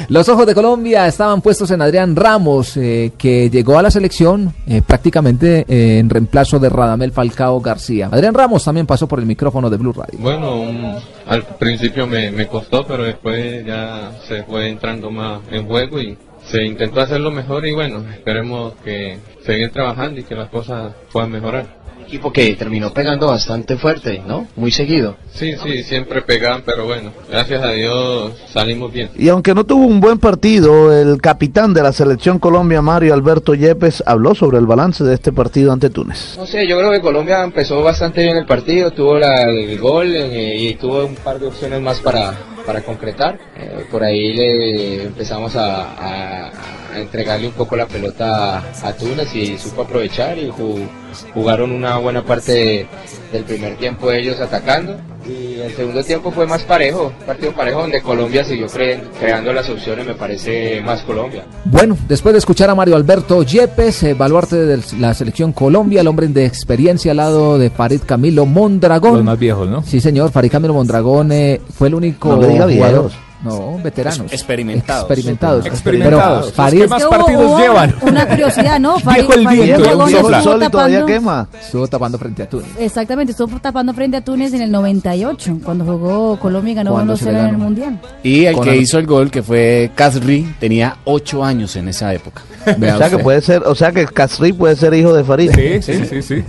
Los 0.10 0.28
ojos 0.30 0.46
de 0.46 0.54
Colombia 0.54 1.08
estaban 1.08 1.42
puestos 1.42 1.72
en 1.72 1.82
Adrián 1.82 2.16
Ramos, 2.16 2.76
eh, 2.78 3.14
que 3.18 3.50
llegó 3.50 3.78
a 3.78 3.82
la 3.82 3.92
selección 3.92 4.54
eh, 4.68 4.82
prácticamente 4.86 5.66
eh, 5.68 6.00
en 6.00 6.10
reemplazo 6.10 6.60
de 6.60 6.70
Radamel 6.70 7.12
Falcao 7.12 7.60
García. 7.62 8.10
Adrián 8.12 8.34
Ramos 8.34 8.64
también 8.64 8.86
pasó 8.86 9.08
por 9.08 9.13
el 9.20 9.26
micrófono 9.26 9.70
de 9.70 9.78
Blue 9.78 9.94
Radio. 9.94 10.20
Bueno, 10.20 10.56
um, 10.62 10.96
al 11.28 11.44
principio 11.58 12.08
me, 12.08 12.32
me 12.32 12.48
costó, 12.48 12.86
pero 12.86 13.04
después 13.04 13.66
ya 13.66 14.12
se 14.28 14.44
fue 14.44 14.70
entrando 14.70 15.12
más 15.12 15.42
en 15.52 15.66
juego 15.68 16.00
y 16.00 16.18
se 16.46 16.64
intentó 16.64 17.02
hacerlo 17.02 17.32
mejor 17.32 17.66
y 17.66 17.74
bueno, 17.74 18.04
esperemos 18.12 18.74
que 18.84 19.18
seguir 19.46 19.72
trabajando 19.72 20.20
y 20.20 20.24
que 20.24 20.36
las 20.36 20.50
cosas 20.50 20.94
puedan 21.12 21.32
mejorar. 21.32 21.83
Equipo 22.14 22.32
que 22.32 22.54
terminó 22.54 22.94
pegando 22.94 23.26
bastante 23.26 23.76
fuerte, 23.76 24.22
¿no? 24.28 24.46
Muy 24.56 24.72
seguido. 24.72 25.16
Sí, 25.34 25.54
sí, 25.64 25.82
siempre 25.82 26.22
pegan, 26.22 26.62
pero 26.64 26.86
bueno, 26.86 27.12
gracias 27.28 27.64
a 27.64 27.72
Dios 27.72 28.34
salimos 28.54 28.94
bien. 28.94 29.10
Y 29.18 29.30
aunque 29.30 29.56
no 29.56 29.64
tuvo 29.64 29.88
un 29.88 30.00
buen 30.00 30.20
partido, 30.20 30.94
el 30.96 31.20
capitán 31.20 31.74
de 31.74 31.82
la 31.82 31.92
selección 31.92 32.38
Colombia, 32.38 32.84
Mario 32.84 33.16
Alberto 33.16 33.56
Yepes, 33.56 34.04
habló 34.06 34.36
sobre 34.36 34.60
el 34.60 34.68
balance 34.68 35.04
de 35.04 35.16
este 35.16 35.32
partido 35.32 35.72
ante 35.72 35.90
Túnez. 35.90 36.36
No 36.38 36.46
sé, 36.46 36.68
yo 36.68 36.78
creo 36.78 36.92
que 36.92 37.02
Colombia 37.02 37.44
empezó 37.44 37.82
bastante 37.82 38.22
bien 38.22 38.38
el 38.38 38.46
partido, 38.46 38.92
tuvo 38.92 39.18
la- 39.18 39.50
el 39.50 39.80
gol 39.80 40.16
eh, 40.16 40.56
y 40.56 40.76
tuvo 40.76 41.06
un 41.08 41.16
par 41.16 41.40
de 41.40 41.48
opciones 41.48 41.82
más 41.82 42.00
para, 42.00 42.38
para 42.66 42.82
concretar. 42.82 43.38
Eh, 43.58 43.86
por 43.92 44.04
ahí 44.04 44.34
le 44.34 45.04
empezamos 45.04 45.56
a, 45.56 46.52
entregarle 46.96 47.48
un 47.48 47.54
poco 47.54 47.76
la 47.76 47.88
pelota 47.88 48.60
a, 48.60 48.88
a 48.88 48.94
Túnez 48.96 49.34
y 49.36 49.58
supo 49.58 49.82
aprovechar 49.82 50.38
y 50.38 50.50
ju- 50.52 50.88
jugaron 51.34 51.72
una 51.72 51.98
buena 51.98 52.24
parte 52.24 52.88
del 53.32 53.44
primer 53.46 53.78
tiempo 53.78 54.12
ellos 54.12 54.40
atacando. 54.40 55.00
Y 55.28 55.60
el 55.62 55.74
segundo 55.74 56.04
tiempo 56.04 56.32
fue 56.32 56.46
más 56.46 56.64
parejo, 56.64 57.12
partido 57.26 57.54
parejo 57.54 57.82
donde 57.82 58.02
Colombia 58.02 58.44
siguió 58.44 58.68
cre- 58.68 59.00
creando 59.20 59.54
las 59.54 59.70
opciones, 59.70 60.06
me 60.06 60.16
parece 60.16 60.82
más 60.82 61.02
Colombia. 61.04 61.46
Bueno, 61.66 61.98
después 62.10 62.34
de 62.34 62.40
escuchar 62.40 62.70
a 62.70 62.76
Mario 62.76 62.96
Alberto 62.98 63.42
Yepes, 63.44 64.04
eh, 64.04 64.14
baluarte 64.16 64.58
de 64.58 64.80
la 65.00 65.14
selección 65.14 65.54
Colombia, 65.54 66.02
el 66.02 66.08
hombre 66.08 66.28
de 66.28 66.46
experiencia 66.46 67.12
al 67.12 67.18
lado 67.18 67.58
de 67.58 67.70
Farid 67.70 68.02
Camilo 68.06 68.46
Mondragón. 68.46 69.14
Los 69.14 69.24
más 69.24 69.40
viejos, 69.40 69.70
¿no? 69.70 69.82
Sí, 69.84 70.02
señor, 70.02 70.32
Farid 70.32 70.52
Camilo 70.52 70.74
Mondragón 70.74 71.32
eh, 71.32 71.62
fue 71.74 71.88
el 71.88 71.96
único 71.96 72.30
No 72.30 72.42
le 72.42 72.48
diga 72.50 72.68
jugador. 72.70 73.12
No, 73.44 73.78
veteranos. 73.84 74.32
Experimentados. 74.32 75.04
Experimentados. 75.04 75.66
Experimentados. 75.66 76.46
Pero 76.46 76.56
Farid 76.56 76.82
¿Qué 76.82 76.88
más 76.88 77.04
partidos 77.06 77.46
hubo 77.46 77.60
llevan? 77.60 77.96
Una 78.02 78.28
curiosidad, 78.28 78.80
¿no? 78.80 78.96
Farid- 79.00 79.14
Viejo 79.16 79.34
el 79.34 79.44
Farid 79.44 79.62
estuvo 79.72 80.42
Sol 80.42 80.64
y 80.64 80.70
todavía 80.70 81.00
tapando- 81.02 81.06
quema. 81.06 81.48
estuvo 81.62 81.88
tapando 81.88 82.18
frente 82.18 82.44
a 82.44 82.50
Túnez. 82.50 82.70
Exactamente, 82.80 83.32
estuvo 83.32 83.60
tapando 83.60 83.94
frente 83.94 84.18
a 84.18 84.22
Túnez 84.22 84.54
en 84.54 84.62
el 84.62 84.72
98, 84.72 85.60
cuando 85.64 85.86
jugó 85.86 86.40
Colombia 86.40 86.72
y 86.72 86.76
ganó 86.76 86.92
Cuando 86.94 87.14
1-0 87.14 87.18
se 87.18 87.32
le 87.32 87.40
en 87.40 87.46
el. 87.48 87.58
Mundial. 87.58 88.00
Y 88.24 88.46
el 88.46 88.56
Con 88.56 88.64
que 88.66 88.78
hizo 88.78 88.98
el 89.00 89.06
gol, 89.06 89.30
que 89.32 89.44
fue 89.44 89.92
Casri, 89.96 90.54
tenía 90.60 90.98
8 91.06 91.44
años 91.44 91.76
en 91.76 91.88
esa 91.90 92.14
época. 92.14 92.42
O 92.66 92.98
sea 92.98 93.10
que 93.10 93.18
puede 93.20 93.42
ser, 93.42 93.64
o 93.66 93.76
sea 93.76 93.92
que 93.92 94.06
Casri 94.06 94.54
puede 94.54 94.76
ser 94.78 94.94
hijo 94.94 95.14
de 95.14 95.24
Farid. 95.24 95.52
Sí, 95.54 95.82
sí, 95.82 96.06
sí, 96.06 96.22
sí. 96.22 96.44